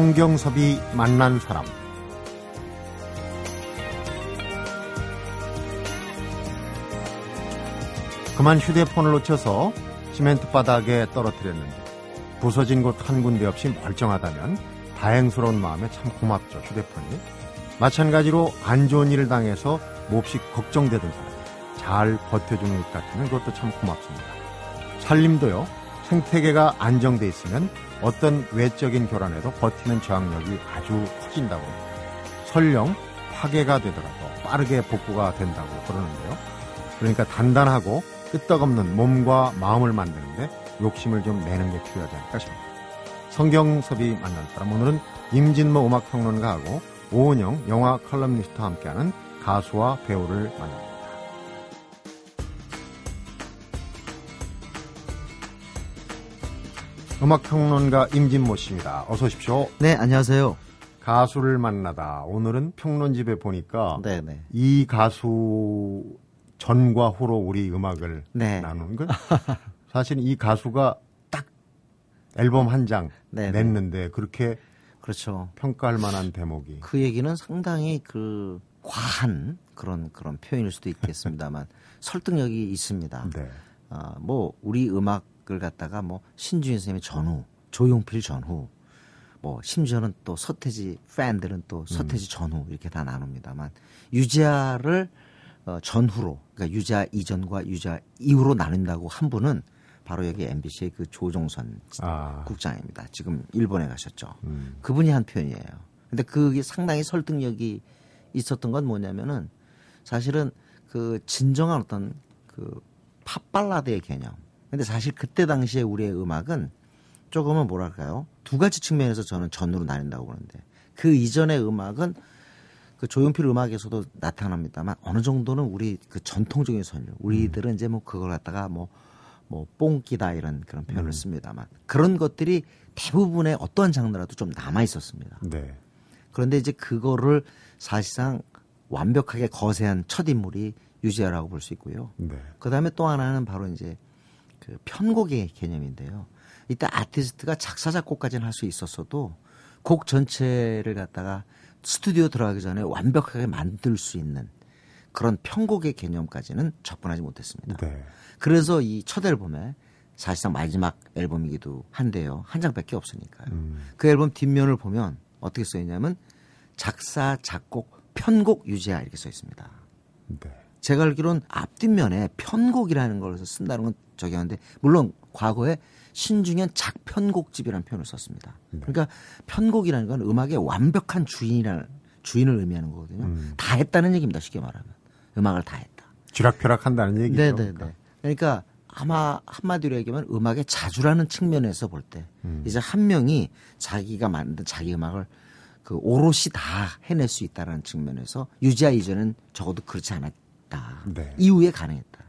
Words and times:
성경섭이 0.00 0.78
만난 0.94 1.38
사람. 1.40 1.62
그만 8.34 8.58
휴대폰을 8.58 9.10
놓쳐서 9.10 9.74
시멘트 10.14 10.50
바닥에 10.52 11.04
떨어뜨렸는데 11.12 11.84
부서진 12.40 12.82
곳 12.82 12.96
한 13.06 13.22
군데 13.22 13.44
없이 13.44 13.68
멀쩡하다면 13.68 14.56
다행스러운 14.98 15.60
마음에 15.60 15.90
참 15.90 16.04
고맙죠 16.18 16.60
휴대폰이. 16.60 17.20
마찬가지로 17.78 18.54
안 18.64 18.88
좋은 18.88 19.10
일을 19.10 19.28
당해서 19.28 19.78
몹시 20.08 20.38
걱정되던 20.54 21.12
사람. 21.12 21.30
잘 21.76 22.18
버텨주는 22.30 22.74
것 22.84 22.92
같으면 22.94 23.28
그것도 23.28 23.52
참 23.52 23.70
고맙습니다. 23.72 24.24
살림도요 25.00 25.66
생태계가 26.08 26.76
안정돼 26.78 27.28
있으면 27.28 27.68
어떤 28.02 28.46
외적인 28.52 29.08
교란에도 29.08 29.50
버티는 29.52 30.02
저항력이 30.02 30.58
아주 30.74 31.04
커진다고 31.20 31.62
합니다. 31.62 31.84
설령 32.46 32.94
파괴가 33.34 33.78
되더라도 33.78 34.42
빠르게 34.44 34.82
복구가 34.82 35.34
된다고 35.34 35.68
그러는데요. 35.86 36.36
그러니까 36.98 37.24
단단하고 37.24 38.02
끄떡없는 38.32 38.96
몸과 38.96 39.52
마음을 39.58 39.92
만드는데 39.92 40.50
욕심을 40.80 41.22
좀 41.22 41.40
내는 41.44 41.72
게 41.72 41.82
필요하지 41.82 42.16
않을까 42.16 42.38
싶습니다. 42.38 42.64
성경섭이 43.30 44.18
만난 44.20 44.46
사람 44.54 44.72
오늘은 44.72 45.00
임진모 45.32 45.86
음악평론가하고 45.86 46.80
오은영 47.12 47.64
영화 47.68 47.96
칼럼니스트와 47.98 48.66
함께하는 48.66 49.12
가수와 49.44 49.98
배우를 50.06 50.50
만납니다. 50.58 50.89
음악평론가 57.22 58.08
임진모 58.14 58.56
씨입니다. 58.56 59.04
어서 59.06 59.26
오십시오. 59.26 59.68
네, 59.78 59.94
안녕하세요. 59.94 60.56
가수를 61.00 61.58
만나다. 61.58 62.22
오늘은 62.24 62.72
평론집에 62.76 63.38
보니까 63.38 63.98
네, 64.02 64.22
네. 64.22 64.42
이 64.50 64.86
가수 64.88 66.02
전과 66.56 67.10
후로 67.10 67.36
우리 67.36 67.70
음악을 67.70 68.24
네. 68.32 68.62
나누는 68.62 68.96
건 68.96 69.08
사실 69.92 70.16
이 70.18 70.34
가수가 70.34 70.96
딱 71.28 71.44
앨범 72.38 72.68
한장 72.68 73.10
네, 73.28 73.50
네. 73.50 73.62
냈는데 73.62 74.08
그렇게 74.08 74.56
그렇죠. 75.02 75.50
평가할 75.56 75.98
만한 75.98 76.32
대목이 76.32 76.80
그 76.80 77.00
얘기는 77.00 77.36
상당히 77.36 78.00
그 78.02 78.60
과한 78.82 79.58
그런 79.74 80.10
그런 80.12 80.38
표현일 80.38 80.72
수도 80.72 80.88
있겠습니다만 80.88 81.66
설득력이 82.00 82.70
있습니다. 82.70 83.30
네. 83.34 83.50
아, 83.90 84.14
뭐 84.20 84.54
우리 84.62 84.88
음악 84.88 85.24
을 85.50 85.58
갖다가 85.58 86.02
뭐 86.02 86.20
신주인 86.36 86.78
선생님의 86.78 87.00
전후, 87.00 87.44
조용필 87.70 88.20
전후, 88.20 88.68
뭐 89.40 89.60
심지어는 89.62 90.14
또 90.24 90.36
서태지 90.36 90.98
팬들은 91.16 91.64
또 91.66 91.84
서태지 91.86 92.28
전후 92.28 92.64
이렇게 92.68 92.88
다 92.88 93.04
나눕니다만 93.04 93.70
유재하를 94.12 95.08
어, 95.66 95.78
전후로 95.82 96.38
그러니까 96.54 96.76
유재하 96.76 97.06
이전과 97.12 97.66
유재하 97.66 98.00
이후로 98.18 98.54
나눈다고 98.54 99.08
한 99.08 99.30
분은 99.30 99.62
바로 100.04 100.26
여기 100.26 100.44
MBC의 100.44 100.90
그 100.96 101.06
조종선 101.06 101.80
아, 102.00 102.44
국장입니다. 102.44 103.06
지금 103.12 103.44
일본에 103.52 103.86
가셨죠. 103.86 104.34
음. 104.44 104.76
그분이 104.82 105.10
한 105.10 105.24
표현이에요. 105.24 105.62
근데 106.08 106.22
그게 106.22 106.62
상당히 106.62 107.04
설득력이 107.04 107.80
있었던 108.32 108.72
건 108.72 108.86
뭐냐면은 108.86 109.48
사실은 110.02 110.50
그 110.88 111.20
진정한 111.26 111.80
어떤 111.80 112.14
그 112.46 112.82
팝발라드의 113.24 114.00
개념. 114.00 114.34
근데 114.70 114.84
사실 114.84 115.12
그때 115.12 115.46
당시에 115.46 115.82
우리의 115.82 116.12
음악은 116.12 116.70
조금은 117.30 117.66
뭐랄까요? 117.66 118.26
두 118.44 118.58
가지 118.58 118.80
측면에서 118.80 119.22
저는 119.22 119.50
전으로 119.50 119.84
나뉜다고 119.84 120.26
보는데 120.26 120.62
그 120.94 121.12
이전의 121.14 121.60
음악은 121.66 122.14
그 122.98 123.06
조용필 123.08 123.46
음악에서도 123.46 124.04
나타납니다만 124.14 124.94
어느 125.02 125.22
정도는 125.22 125.64
우리 125.64 125.96
그 126.08 126.20
전통적인 126.20 126.82
선율. 126.82 127.14
우리들은 127.18 127.74
이제 127.74 127.88
뭐 127.88 128.02
그걸 128.04 128.30
갖다가 128.30 128.68
뭐뭐 128.68 129.66
뽕기다 129.78 130.34
이런 130.34 130.60
그런 130.66 130.84
표현을 130.84 131.12
씁니다만 131.12 131.66
그런 131.86 132.18
것들이 132.18 132.62
대부분의 132.94 133.56
어떠한 133.58 133.92
장르라도 133.92 134.34
좀 134.34 134.50
남아 134.50 134.82
있었습니다. 134.82 135.38
네. 135.42 135.74
그런데 136.32 136.58
이제 136.58 136.72
그거를 136.72 137.42
사실상 137.78 138.42
완벽하게 138.88 139.46
거세한 139.48 140.04
첫 140.06 140.28
인물이 140.28 140.74
유재하라고 141.02 141.48
볼 141.48 141.60
수 141.60 141.72
있고요. 141.74 142.12
네. 142.16 142.36
그 142.58 142.68
다음에 142.70 142.90
또 142.90 143.06
하나는 143.06 143.44
바로 143.46 143.66
이제 143.68 143.96
그 144.70 144.78
편곡의 144.84 145.48
개념인데요. 145.48 146.26
이때 146.68 146.86
아티스트가 146.90 147.56
작사, 147.56 147.90
작곡까지는 147.90 148.46
할 148.46 148.52
수 148.52 148.66
있었어도 148.66 149.34
곡 149.82 150.06
전체를 150.06 150.94
갖다가 150.94 151.44
스튜디오 151.82 152.28
들어가기 152.28 152.60
전에 152.60 152.82
완벽하게 152.82 153.46
만들 153.46 153.96
수 153.98 154.16
있는 154.18 154.48
그런 155.12 155.38
편곡의 155.42 155.94
개념까지는 155.94 156.72
접근하지 156.84 157.22
못했습니다. 157.22 157.76
네. 157.78 158.04
그래서 158.38 158.80
이 158.80 159.02
첫 159.04 159.24
앨범에 159.26 159.74
사실상 160.14 160.52
마지막 160.52 161.00
앨범이기도 161.16 161.84
한데요. 161.90 162.44
한 162.46 162.60
장밖에 162.60 162.94
없으니까요. 162.94 163.48
음. 163.52 163.88
그 163.96 164.06
앨범 164.06 164.30
뒷면을 164.32 164.76
보면 164.76 165.16
어떻게 165.40 165.64
써 165.64 165.78
있냐면 165.78 166.14
작사, 166.76 167.36
작곡, 167.42 168.12
편곡 168.14 168.68
유재하 168.68 169.00
이렇게 169.00 169.16
써 169.16 169.28
있습니다. 169.28 169.70
네. 170.40 170.59
제가 170.80 171.04
알기로는 171.04 171.42
앞뒷면에 171.48 172.28
편곡이라는 172.36 173.20
걸 173.20 173.38
쓴다는 173.38 173.84
건 173.84 173.94
저기 174.16 174.34
하는데 174.34 174.56
물론 174.80 175.12
과거에 175.32 175.78
신중현 176.12 176.70
작편곡집이라는 176.74 177.84
표현을 177.84 178.04
썼습니다. 178.04 178.58
네. 178.70 178.80
그러니까 178.80 179.08
편곡이라는 179.46 180.08
건 180.08 180.20
음악의 180.22 180.56
완벽한 180.56 181.24
주인이라는 181.26 181.86
주인을 182.22 182.58
의미하는 182.58 182.90
거거든요. 182.90 183.24
음. 183.24 183.54
다 183.56 183.76
했다는 183.76 184.14
얘기입니다. 184.14 184.40
쉽게 184.40 184.60
말하면 184.60 184.86
음악을 185.38 185.62
다 185.62 185.76
했다. 185.76 186.06
쥐락펴락 186.32 186.86
한다는 186.86 187.20
얘기죠. 187.22 187.40
네네네. 187.40 187.72
그러니까. 187.72 187.92
그러니까 188.20 188.64
아마 188.88 189.40
한마디로 189.46 189.96
얘기하면 189.96 190.28
음악의 190.30 190.64
자주라는 190.64 191.28
측면에서 191.28 191.88
볼때 191.88 192.26
음. 192.44 192.64
이제 192.66 192.78
한 192.78 193.06
명이 193.06 193.50
자기가 193.78 194.28
만든 194.28 194.64
자기 194.64 194.92
음악을 194.92 195.26
그 195.82 195.96
오롯이 195.96 196.50
다 196.52 196.88
해낼 197.04 197.28
수 197.28 197.44
있다라는 197.44 197.82
측면에서 197.84 198.48
유지아 198.62 198.90
이전은 198.90 199.34
적어도 199.52 199.82
그렇지 199.84 200.12
않았 200.12 200.32
다. 200.70 201.02
네. 201.04 201.34
이후에 201.36 201.70
가능했다. 201.70 202.20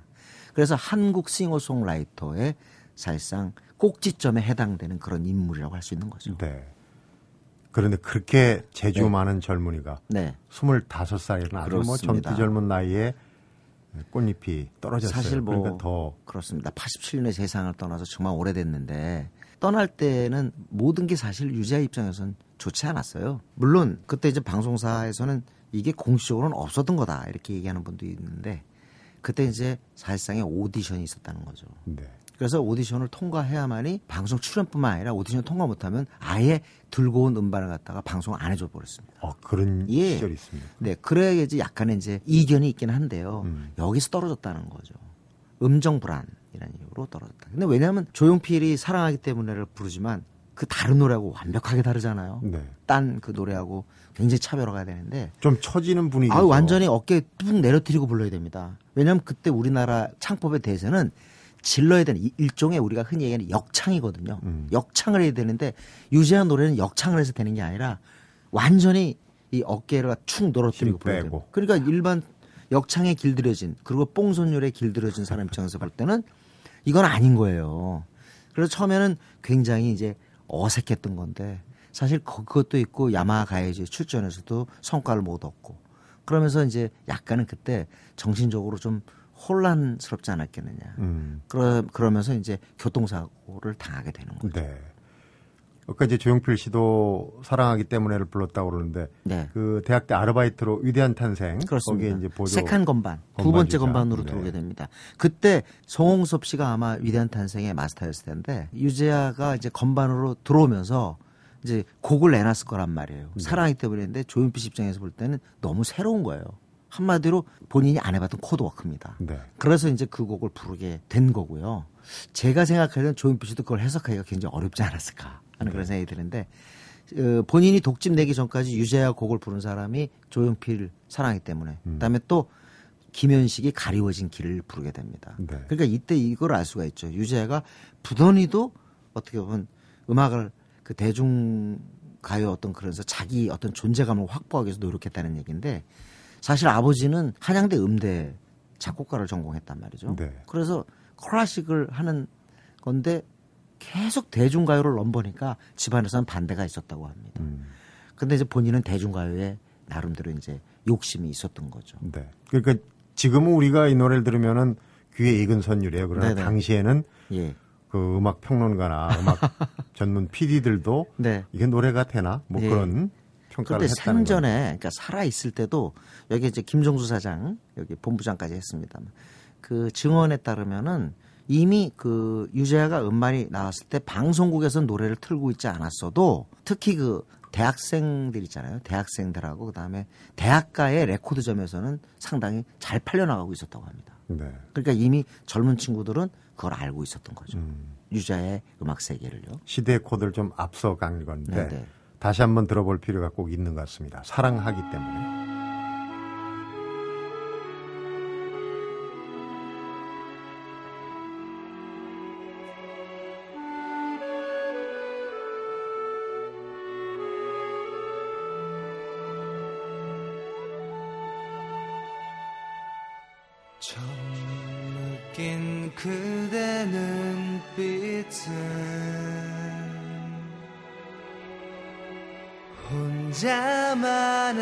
그래서 0.54 0.76
한국 0.76 1.30
싱어송라이터의 1.30 2.56
사실상 2.96 3.54
꼭지점에 3.78 4.42
해당되는 4.42 5.00
그런 5.00 5.26
인물이라고 5.26 5.74
할 5.74 5.82
수 5.82 5.94
있는 5.94 6.10
거죠. 6.10 6.38
네. 6.38 6.68
그런데 7.72 7.96
그렇게 7.98 8.64
재주 8.74 9.04
네. 9.04 9.10
많은 9.10 9.40
젊은이가 9.40 10.02
네. 10.10 10.36
25살이라는 10.50 11.56
아주 11.56 11.70
뭐 11.78 11.82
그렇습니다. 11.84 12.30
젊디 12.30 12.36
젊은 12.36 12.68
나이에 12.68 13.14
꽃잎이 14.10 14.70
떨어졌어요. 14.82 15.22
사실 15.22 15.42
뭐 15.42 15.58
그러니까 15.60 15.82
더 15.82 16.14
그렇습니다. 16.26 16.70
87년에 16.72 17.32
세상을 17.32 17.74
떠나서 17.74 18.04
정말 18.06 18.34
오래됐는데 18.36 19.30
떠날 19.60 19.88
때는 19.88 20.52
모든 20.70 21.08
게 21.08 21.16
사실 21.16 21.54
유지아 21.54 21.80
입장에서는 21.80 22.36
좋지 22.58 22.88
않았어요. 22.88 23.40
물론 23.56 24.02
그때 24.06 24.28
이제 24.30 24.40
방송사에서는 24.40 25.44
이게 25.72 25.92
공식적으로는 25.92 26.56
없었던 26.56 26.96
거다 26.96 27.26
이렇게 27.30 27.54
얘기하는 27.54 27.84
분도 27.84 28.06
있는데 28.06 28.64
그때 29.22 29.46
이제 29.46 29.78
사실상의 29.96 30.44
오디션이 30.44 31.04
있었다는 31.04 31.46
거죠. 31.46 31.68
네. 31.86 32.04
그래서 32.38 32.60
오디션을 32.60 33.10
통과해야만이 33.10 34.02
방송 34.08 34.40
출연뿐만 34.40 34.94
아니라 34.94 35.14
오디션 35.14 35.44
통과 35.44 35.68
못하면 35.68 36.08
아예 36.18 36.62
들고 36.90 37.26
온 37.26 37.38
음반을 37.38 37.68
갖다가 37.68 38.02
방송 38.02 38.34
안 38.34 38.52
해줘 38.52 38.68
버렸습니다. 38.68 39.14
어, 39.22 39.32
그런 39.44 39.88
예. 39.90 40.16
시절이 40.16 40.34
있습니다. 40.34 40.70
네, 40.80 40.96
그래야지 40.96 41.60
약간의 41.60 41.98
이제 41.98 42.20
이견이 42.26 42.68
있긴 42.70 42.90
한데요. 42.90 43.44
음. 43.46 43.72
여기서 43.78 44.10
떨어졌다는 44.10 44.72
거죠. 44.72 44.96
음정 45.62 46.00
불안이라는 46.00 46.80
이유로 46.80 47.06
떨어졌다. 47.12 47.50
근데 47.52 47.68
왜냐하면 47.68 48.08
조용필이 48.12 48.76
사랑하기 48.76 49.18
때문에를 49.18 49.66
부르지만 49.66 50.24
그 50.54 50.66
다른 50.66 51.00
노래하고 51.00 51.32
완벽하게 51.36 51.82
다르잖아요. 51.82 52.42
네. 52.44 52.64
딴그 52.86 53.32
노래하고 53.32 53.86
굉장히 54.14 54.40
차별화가 54.40 54.84
되는데 54.86 55.32
좀 55.40 55.60
처지는 55.62 56.10
분위기죠. 56.10 56.38
아 56.38 56.44
완전히 56.44 56.88
어깨 56.88 57.22
뚝 57.38 57.60
내려뜨리고 57.60 58.06
불러야 58.08 58.30
됩니다. 58.30 58.78
왜냐하면 58.94 59.22
그때 59.24 59.50
우리나라 59.50 60.08
창법에 60.20 60.60
대해서는 60.60 61.12
질러야 61.62 62.04
되는 62.04 62.22
이- 62.22 62.34
일종의 62.38 62.80
우리가 62.80 63.04
흔히 63.04 63.24
얘기하는 63.26 63.50
역창이거든요. 63.50 64.40
음. 64.44 64.68
역창을 64.72 65.22
해야 65.22 65.32
되는데 65.32 65.74
유재한 66.12 66.48
노래는 66.48 66.78
역창을 66.78 67.20
해서 67.20 67.32
되는 67.32 67.54
게 67.54 67.62
아니라 67.62 68.00
완전히 68.52 69.18
이 69.52 69.64
어깨를 69.66 70.16
축 70.26 70.52
늘어뜨리고 70.52 70.98
힘 70.98 71.00
불러야. 71.00 71.24
돼요. 71.24 71.44
그러니까 71.52 71.78
일반 71.78 72.22
역창에 72.72 73.14
길들여진 73.14 73.76
그리고 73.84 74.06
뽕손율에 74.06 74.72
길들여진 74.72 75.26
사람 75.26 75.46
입장에서 75.48 75.78
볼 75.78 75.90
때는 75.90 76.24
이건 76.86 77.06
아닌 77.06 77.36
거예요. 77.36 78.04
그래서 78.54 78.70
처음에는 78.70 79.18
굉장히 79.42 79.92
이제 79.92 80.16
어색했던 80.52 81.16
건데 81.16 81.62
사실 81.92 82.20
그- 82.20 82.44
그것도 82.44 82.78
있고 82.78 83.14
야마 83.14 83.46
가야지 83.46 83.86
출전에서도 83.86 84.68
성과를 84.82 85.22
못 85.22 85.44
얻고 85.46 85.78
그러면서 86.26 86.64
이제 86.64 86.90
약간은 87.08 87.46
그때 87.46 87.88
정신적으로 88.16 88.78
좀 88.78 89.02
혼란스럽지 89.50 90.30
않았겠느냐. 90.32 90.96
음. 91.00 91.42
그러, 91.48 91.82
그러면서 91.92 92.34
이제 92.36 92.60
교통사고를 92.78 93.74
당하게 93.74 94.12
되는 94.12 94.36
거예요. 94.38 94.54
네. 94.54 94.80
아까 95.92 96.06
이제 96.06 96.18
조용필 96.18 96.58
씨도 96.58 97.42
사랑하기 97.44 97.86
때문에를 97.86 98.26
불렀다고 98.26 98.72
그러는데 98.72 99.08
네. 99.24 99.50
그 99.54 99.82
대학 99.86 100.08
때 100.08 100.14
아르바이트로 100.14 100.80
위대한 100.84 101.14
탄생 101.16 101.60
그렇습니다. 101.60 102.10
거기에 102.10 102.18
이제 102.18 102.28
보조 102.36 102.54
세칸 102.54 102.86
건반 102.86 103.22
두 103.38 103.52
번째. 103.52 103.78
건반으로 103.78 104.24
네. 104.24 104.30
들어오게 104.32 104.52
됩니다. 104.52 104.88
그때 105.18 105.64
송홍섭 105.86 106.46
씨가 106.46 106.70
아마 106.70 106.98
위대한 107.00 107.30
탄생의 107.30 107.74
마스터였을 107.74 108.26
텐데 108.26 108.70
유재하가 108.74 109.56
이제 109.56 109.70
건반으로 109.70 110.36
들어오면서 110.44 111.18
이제 111.64 111.84
곡을 112.02 112.32
내놨을 112.32 112.66
거란 112.66 112.90
말이에요. 112.90 113.30
네. 113.36 113.44
사랑하기 113.44 113.76
때문에인데 113.76 114.24
조용필 114.24 114.62
씨 114.62 114.68
입장에서 114.68 115.00
볼 115.00 115.12
때는 115.12 115.40
너무 115.62 115.84
새로운 115.84 116.24
거예요. 116.24 116.44
한마디로 116.90 117.46
본인이 117.70 118.00
안 118.00 118.16
해봤던 118.16 118.42
chord 118.42 118.64
work입니다. 118.64 119.16
네. 119.20 119.40
그래서 119.58 119.88
이제 119.88 120.06
그 120.06 120.26
곡을 120.26 120.50
부르게 120.54 121.00
된 121.08 121.32
거고요. 121.32 121.86
제가 122.34 122.66
생각할 122.66 122.96
때는 123.04 123.16
조용필 123.16 123.48
씨도 123.50 123.64
그걸 123.64 123.80
해석하기가 123.80 124.24
굉장히 124.24 124.54
어렵지 124.56 124.84
않았을까 124.84 125.40
하는 125.62 125.72
그런 125.72 125.86
생각이 125.86 126.06
드는데 126.06 126.48
어, 127.18 127.44
본인이 127.48 127.80
독집 127.80 128.14
내기 128.14 128.34
전까지 128.34 128.78
유재하 128.78 129.12
곡을 129.12 129.40
부른 129.40 129.62
사람이 129.62 130.10
조용필 130.30 130.90
사랑하기 131.10 131.42
때문에 131.42 131.80
그다음에 131.84 132.20
또 132.28 132.50
김현식이 133.12 133.72
가리워진 133.72 134.30
길을 134.30 134.62
부르게 134.62 134.92
됩니다. 134.92 135.36
네. 135.38 135.60
그러니까 135.68 135.84
이때 135.84 136.16
이걸 136.16 136.54
알 136.54 136.66
수가 136.66 136.86
있죠. 136.86 137.12
유재하가 137.12 137.64
부던히도 138.04 138.72
어떻게 139.14 139.40
보면 139.40 139.68
음악을 140.10 140.52
그 140.84 140.94
대중 140.94 141.80
가요 142.22 142.52
어떤 142.52 142.72
그래서 142.72 143.04
자기 143.04 143.50
어떤 143.50 143.74
존재감을 143.74 144.28
확보하기 144.28 144.68
위해서 144.68 144.80
노력했다는 144.80 145.38
얘기인데 145.38 145.84
사실 146.40 146.68
아버지는 146.68 147.34
한양대 147.40 147.78
음대 147.78 148.36
작곡가를 148.80 149.28
전공했단 149.28 149.80
말이죠. 149.80 150.16
네. 150.16 150.32
그래서 150.48 150.86
클래식을 151.18 151.90
하는 151.92 152.28
건데 152.82 153.22
계속 153.82 154.30
대중가요를 154.30 154.94
넘보니까 154.96 155.58
집안에서는 155.76 156.26
반대가 156.26 156.64
있었다고 156.64 157.08
합니다. 157.08 157.42
음. 157.42 157.66
근데 158.16 158.36
이제 158.36 158.44
본인은 158.44 158.84
대중가요에 158.84 159.58
나름대로 159.88 160.30
이제 160.32 160.62
욕심이 160.88 161.28
있었던 161.30 161.72
거죠. 161.72 161.98
네. 162.00 162.30
그러니까 162.50 162.76
지금은 163.16 163.54
우리가 163.54 163.88
이 163.88 163.96
노래를 163.96 164.24
들으면은 164.24 164.76
귀에 165.16 165.34
익은 165.42 165.62
선율이에요. 165.62 166.08
그러나 166.08 166.30
네네. 166.30 166.44
당시에는 166.44 167.04
예. 167.34 167.56
그 167.90 168.18
음악 168.18 168.40
평론가나 168.42 169.20
음악 169.20 169.40
전문 169.96 170.28
PD들도 170.28 171.08
네. 171.18 171.44
이게 171.52 171.66
노래가 171.66 172.04
되나 172.04 172.44
뭐 172.48 172.62
예. 172.62 172.70
그런 172.70 173.10
평가를 173.50 173.90
했다는. 173.90 174.20
생전에 174.20 174.62
그러니까 174.62 174.90
살아 174.94 175.24
있을 175.24 175.52
때도 175.52 175.94
여기 176.30 176.48
이제 176.48 176.62
김종수 176.62 177.08
사장 177.08 177.58
여기 177.78 177.96
본부장까지 177.96 178.54
했습니다만 178.54 179.10
그 179.60 179.90
증언에 179.92 180.38
따르면은 180.38 181.14
이미 181.52 181.92
그 181.98 182.50
유재하가 182.54 183.06
음반이 183.06 183.48
나왔을 183.50 183.86
때 183.88 184.00
방송국에서 184.00 184.80
노래를 184.80 185.18
틀고 185.18 185.52
있지 185.52 185.68
않았어도 185.68 186.48
특히 186.64 186.96
그 186.96 187.28
대학생들 187.52 188.42
있잖아요. 188.44 188.80
대학생들하고 188.86 189.66
그다음에 189.66 190.08
대학가의 190.38 191.08
레코드점에서는 191.08 192.00
상당히 192.20 192.64
잘 192.80 193.00
팔려나가고 193.00 193.52
있었다고 193.52 193.86
합니다. 193.86 194.14
네. 194.28 194.50
그러니까 194.72 194.94
이미 194.94 195.26
젊은 195.46 195.76
친구들은 195.76 196.30
그걸 196.56 196.74
알고 196.74 197.04
있었던 197.04 197.36
거죠. 197.36 197.58
음. 197.58 197.98
유자의 198.14 198.62
음악 198.82 199.02
세계를요. 199.02 199.60
시대의 199.66 200.00
코드를 200.00 200.32
좀 200.32 200.54
앞서간 200.56 201.26
건데 201.26 201.68
네네. 201.68 201.86
다시 202.20 202.42
한번 202.42 202.66
들어볼 202.66 203.00
필요가 203.00 203.28
꼭 203.28 203.52
있는 203.52 203.74
것 203.74 203.82
같습니다. 203.82 204.22
사랑하기 204.24 204.84
때문에. 204.90 205.71
그대 226.02 226.84
눈빛은 226.86 228.52
혼자만의 232.90 234.62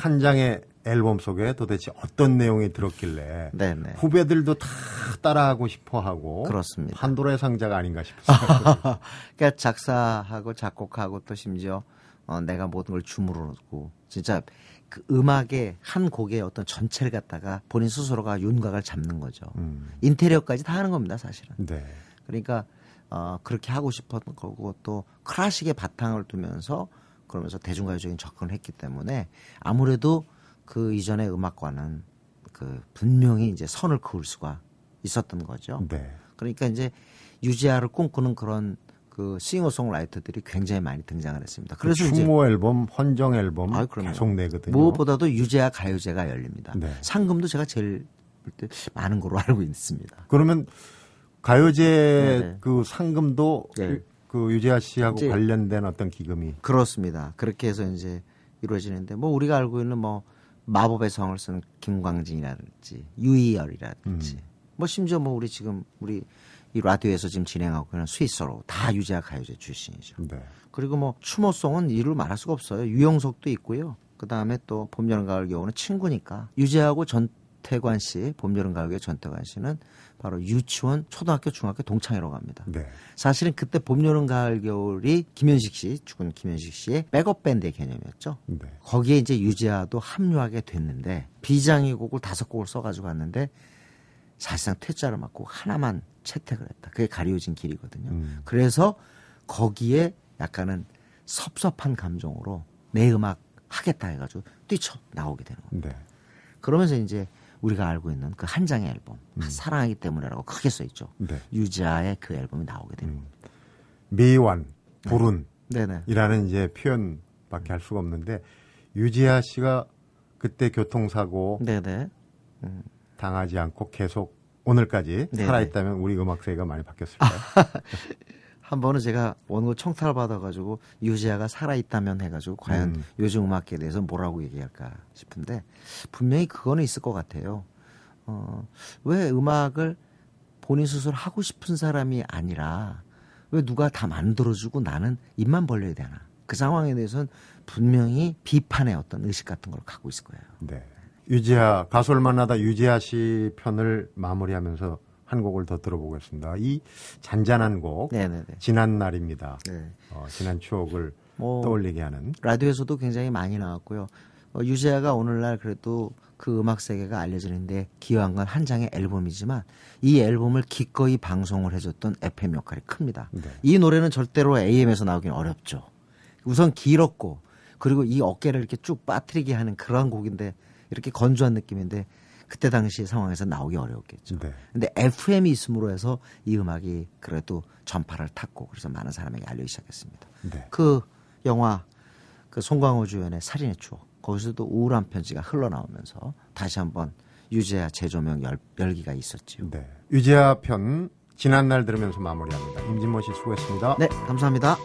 한 0.00 0.18
장의 0.18 0.62
앨범 0.86 1.18
속에 1.18 1.52
도대체 1.52 1.92
어떤 2.02 2.38
내용이 2.38 2.72
들었길래 2.72 3.50
네네. 3.52 3.94
후배들도 3.98 4.54
다 4.54 4.66
따라하고 5.20 5.68
싶어 5.68 6.00
하고 6.00 6.44
그렇습니다. 6.44 6.96
판도라의 6.96 7.36
상자가 7.36 7.76
아닌가 7.76 8.02
싶어요. 8.02 8.38
그러니까 9.36 9.56
작사하고 9.56 10.54
작곡하고 10.54 11.20
또 11.20 11.34
심지어 11.34 11.82
어, 12.26 12.40
내가 12.40 12.66
모든 12.66 12.92
걸 12.92 13.02
줌으로 13.02 13.46
넣고 13.46 13.90
진짜 14.08 14.40
그 14.88 15.04
음악의 15.10 15.76
한 15.80 16.08
곡의 16.08 16.40
어떤 16.40 16.64
전체를 16.64 17.12
갖다가 17.12 17.60
본인 17.68 17.88
스스로가 17.88 18.40
윤곽을 18.40 18.82
잡는 18.82 19.20
거죠. 19.20 19.46
음. 19.56 19.90
인테리어까지 20.00 20.64
다 20.64 20.74
하는 20.74 20.90
겁니다, 20.90 21.18
사실은. 21.18 21.54
네. 21.58 21.84
그러니까 22.26 22.64
어, 23.10 23.38
그렇게 23.42 23.70
하고 23.70 23.90
싶었던 23.90 24.34
거고 24.34 24.74
또 24.82 25.04
클래식의 25.24 25.74
바탕을 25.74 26.24
두면서 26.24 26.88
그러면서 27.30 27.58
대중가요적인 27.58 28.18
접근을 28.18 28.52
했기 28.52 28.72
때문에 28.72 29.28
아무래도 29.60 30.24
그 30.64 30.92
이전의 30.92 31.32
음악과는 31.32 32.02
그 32.52 32.82
분명히 32.92 33.48
이제 33.50 33.66
선을 33.68 33.98
그을 33.98 34.24
수가 34.24 34.60
있었던 35.04 35.44
거죠. 35.44 35.86
네. 35.88 36.12
그러니까 36.34 36.66
이제 36.66 36.90
유지아를 37.44 37.88
꿈꾸는 37.88 38.34
그런 38.34 38.76
그 39.08 39.38
싱어송라이터들이 39.40 40.42
굉장히 40.44 40.80
많이 40.80 41.02
등장을 41.04 41.40
했습니다. 41.40 41.76
그래서 41.76 42.04
이제 42.04 42.16
추모 42.16 42.44
앨범, 42.44 42.84
헌정 42.86 43.34
앨범 43.36 43.70
그럼요. 43.86 44.10
계속 44.10 44.34
내거든요. 44.34 44.76
무엇보다도 44.76 45.30
유재하 45.30 45.70
가요제가 45.70 46.28
열립니다. 46.28 46.72
네. 46.76 46.92
상금도 47.00 47.46
제가 47.46 47.64
제일 47.64 48.06
볼때 48.42 48.68
많은 48.94 49.20
걸로 49.20 49.38
알고 49.46 49.62
있습니다. 49.62 50.24
그러면 50.26 50.66
가요제 51.42 52.40
네네. 52.40 52.56
그 52.60 52.82
상금도 52.84 53.68
네. 53.76 54.00
그 54.30 54.52
유재하 54.52 54.78
씨하고 54.78 55.16
이제- 55.16 55.28
관련된 55.28 55.84
어떤 55.84 56.08
기금이 56.08 56.54
그렇습니다. 56.60 57.32
그렇게 57.36 57.66
해서 57.66 57.82
이제 57.90 58.22
이루어지는데 58.62 59.16
뭐 59.16 59.30
우리가 59.30 59.56
알고 59.56 59.80
있는 59.80 59.98
뭐 59.98 60.22
마법의 60.66 61.10
성을 61.10 61.36
쓴 61.36 61.62
김광진이라든지 61.80 63.04
유희열이라든지 63.18 64.34
음. 64.36 64.40
뭐 64.76 64.86
심지어 64.86 65.18
뭐 65.18 65.32
우리 65.34 65.48
지금 65.48 65.82
우리 65.98 66.22
이 66.74 66.80
라디오에서 66.80 67.26
지금 67.26 67.44
진행하고 67.44 67.88
있는 67.92 68.06
스위스로 68.06 68.62
다 68.68 68.94
유재하 68.94 69.20
가요제 69.20 69.56
출신이죠. 69.58 70.22
네. 70.28 70.40
그리고 70.70 70.96
뭐 70.96 71.14
추모송은 71.18 71.90
이를 71.90 72.14
말할 72.14 72.38
수가 72.38 72.52
없어요. 72.52 72.86
유영석도 72.86 73.50
있고요. 73.50 73.96
그 74.16 74.28
다음에 74.28 74.58
또 74.68 74.86
봄, 74.92 75.10
여름, 75.10 75.26
가을, 75.26 75.48
겨울은 75.48 75.74
친구니까 75.74 76.48
유재하고 76.56 77.04
전태관 77.04 77.98
씨, 77.98 78.32
봄, 78.36 78.56
여름, 78.56 78.72
가을, 78.74 78.88
겨울 78.88 79.00
전태관 79.00 79.42
씨는 79.44 79.78
바로 80.20 80.42
유치원, 80.42 81.06
초등학교, 81.08 81.50
중학교 81.50 81.82
동창이라고 81.82 82.34
합니다. 82.34 82.62
네. 82.66 82.86
사실은 83.16 83.54
그때 83.56 83.78
봄, 83.78 84.04
여름, 84.04 84.26
가을, 84.26 84.60
겨울이 84.60 85.24
김현식 85.34 85.74
씨, 85.74 85.98
죽은 86.04 86.32
김현식 86.32 86.74
씨의 86.74 87.06
백업 87.10 87.42
밴드의 87.42 87.72
개념이었죠. 87.72 88.36
네. 88.44 88.58
거기에 88.80 89.16
이제 89.16 89.40
유재하도 89.40 89.98
합류하게 89.98 90.60
됐는데 90.60 91.26
비장의 91.40 91.94
곡을 91.94 92.20
다섯 92.20 92.50
곡을 92.50 92.66
써가지고 92.66 93.06
갔는데 93.06 93.48
사실상 94.36 94.74
퇴짜를 94.78 95.16
맞고 95.16 95.44
하나만 95.48 96.02
채택을 96.22 96.68
했다. 96.68 96.90
그게 96.90 97.06
가리워진 97.06 97.54
길이거든요. 97.54 98.10
음. 98.10 98.40
그래서 98.44 98.96
거기에 99.46 100.14
약간은 100.38 100.84
섭섭한 101.24 101.96
감정으로 101.96 102.62
내 102.90 103.10
음악 103.10 103.40
하겠다 103.68 104.08
해가지고 104.08 104.42
뛰쳐 104.68 104.98
나오게 105.12 105.44
되는 105.44 105.62
거예요. 105.70 105.82
네. 105.82 106.04
그러면서 106.60 106.94
이제 106.96 107.26
우리가 107.60 107.86
알고 107.88 108.10
있는 108.10 108.30
그 108.32 108.46
한 108.46 108.66
장의 108.66 108.88
앨범 108.90 109.18
사랑하기 109.40 109.96
때문에라고 109.96 110.42
크게 110.42 110.70
써 110.70 110.82
있죠. 110.84 111.08
네. 111.18 111.38
유자의 111.52 112.16
그 112.20 112.34
앨범이 112.34 112.64
나오게 112.64 112.96
되는 112.96 113.14
음. 113.14 113.26
미완, 114.08 114.66
불운 115.02 115.46
네네. 115.68 116.02
이라는 116.06 116.46
이제 116.46 116.68
표현밖에 116.72 117.72
할 117.72 117.80
수가 117.80 118.00
없는데 118.00 118.42
유지아 118.96 119.40
씨가 119.42 119.86
그때 120.38 120.70
교통사고 120.70 121.60
네네. 121.62 122.08
당하지 123.16 123.58
않고 123.58 123.90
계속 123.90 124.36
오늘까지 124.64 125.28
네네. 125.32 125.46
살아있다면 125.46 125.94
우리 125.94 126.16
음악 126.18 126.42
세계가 126.42 126.64
많이 126.64 126.82
바뀌었을까요? 126.82 127.30
한 128.70 128.80
번은 128.80 129.00
제가 129.00 129.34
원고 129.48 129.74
청탁을 129.74 130.14
받아가지고 130.14 130.78
유지아가 131.02 131.48
살아있다면 131.48 132.20
해가지고 132.20 132.54
과연 132.54 132.90
음. 132.90 133.04
요즘 133.18 133.44
음악에 133.44 133.76
대해서 133.76 134.00
뭐라고 134.00 134.44
얘기할까 134.44 134.92
싶은데 135.12 135.64
분명히 136.12 136.46
그거는 136.46 136.84
있을 136.84 137.02
것 137.02 137.12
같아요. 137.12 137.64
어, 138.26 138.64
왜 139.02 139.28
음악을 139.28 139.96
본인 140.60 140.86
스스로 140.86 141.14
하고 141.14 141.42
싶은 141.42 141.74
사람이 141.74 142.22
아니라 142.28 143.02
왜 143.50 143.62
누가 143.62 143.88
다 143.88 144.06
만들어주고 144.06 144.82
나는 144.82 145.18
입만 145.36 145.66
벌려야 145.66 145.92
되나? 145.94 146.20
그 146.46 146.54
상황에 146.54 146.94
대해서는 146.94 147.26
분명히 147.66 148.36
비판의 148.44 148.94
어떤 148.94 149.24
의식 149.24 149.46
같은 149.46 149.72
걸 149.72 149.80
갖고 149.84 150.08
있을 150.10 150.22
거예요. 150.22 150.44
네. 150.60 150.86
유지아 151.28 151.88
가수를 151.90 152.20
만나다 152.20 152.60
유지아 152.60 153.00
씨 153.00 153.50
편을 153.56 154.12
마무리하면서 154.14 155.00
한 155.30 155.42
곡을 155.42 155.64
더 155.64 155.78
들어보겠습니다. 155.80 156.56
이 156.58 156.80
잔잔한 157.20 157.80
곡 157.80 158.10
네네네. 158.12 158.44
지난 158.58 158.98
날입니다. 158.98 159.58
네. 159.68 159.88
어, 160.10 160.26
지난 160.28 160.58
추억을 160.58 161.12
뭐 161.36 161.62
떠올리게 161.62 162.02
하는 162.02 162.34
라디오에서도 162.42 162.96
굉장히 162.96 163.30
많이 163.30 163.56
나왔고요. 163.56 164.08
어, 164.54 164.60
유재하가 164.64 165.14
오늘날 165.14 165.56
그래도 165.56 166.10
그 166.36 166.58
음악 166.58 166.80
세계가 166.80 167.20
알려지는데 167.20 167.86
기여한 168.00 168.34
건 168.34 168.44
한 168.44 168.66
장의 168.66 168.90
앨범이지만 168.92 169.62
이 170.02 170.18
앨범을 170.18 170.62
기꺼이 170.62 171.16
방송을 171.16 171.74
해줬던 171.74 172.16
FM 172.22 172.56
역할이 172.56 172.82
큽니다. 172.86 173.28
네. 173.30 173.42
이 173.62 173.78
노래는 173.78 174.10
절대로 174.10 174.58
AM에서 174.58 175.04
나오긴 175.04 175.30
어렵죠. 175.30 175.84
우선 176.44 176.72
길었고 176.72 177.38
그리고 177.78 178.02
이 178.02 178.20
어깨를 178.20 178.58
이렇게 178.58 178.76
쭉 178.78 179.06
빠뜨리게 179.06 179.54
하는 179.54 179.76
그러한 179.76 180.10
곡인데 180.10 180.54
이렇게 180.90 181.12
건조한 181.12 181.54
느낌인데 181.54 182.06
그때 182.50 182.68
당시 182.68 183.06
상황에서 183.06 183.44
나오기 183.44 183.76
어려웠겠죠. 183.76 184.40
네. 184.40 184.52
근데 184.72 184.88
FM이 184.96 185.50
있음으로 185.50 185.92
해서 185.92 186.18
이 186.44 186.56
음악이 186.58 187.06
그래도 187.20 187.62
전파를 187.84 188.28
탔고 188.30 188.66
그래서 188.66 188.88
많은 188.88 189.12
사람에게 189.12 189.44
알려지기 189.46 189.68
시작했습니다. 189.68 190.28
네. 190.50 190.66
그 190.68 191.00
영화 191.46 191.84
그 192.50 192.60
송강호 192.60 193.06
주연의 193.06 193.40
살인의 193.40 193.76
추억 193.76 194.04
거기서도 194.20 194.64
우울한 194.64 195.08
편지가 195.08 195.42
흘러나오면서 195.42 196.34
다시 196.52 196.80
한번 196.80 197.12
유재하 197.52 197.88
재조명 197.88 198.42
열, 198.42 198.58
열기가 198.80 199.12
있었지요. 199.12 199.70
네. 199.70 199.88
유지아 200.10 200.54
편 200.60 201.08
지난 201.36 201.68
날 201.68 201.86
들으면서 201.86 202.18
마무리합니다. 202.18 202.80
임진모 202.82 203.22
씨 203.22 203.32
수고했습니다. 203.32 203.96
네, 204.00 204.08
감사합니다. 204.26 204.76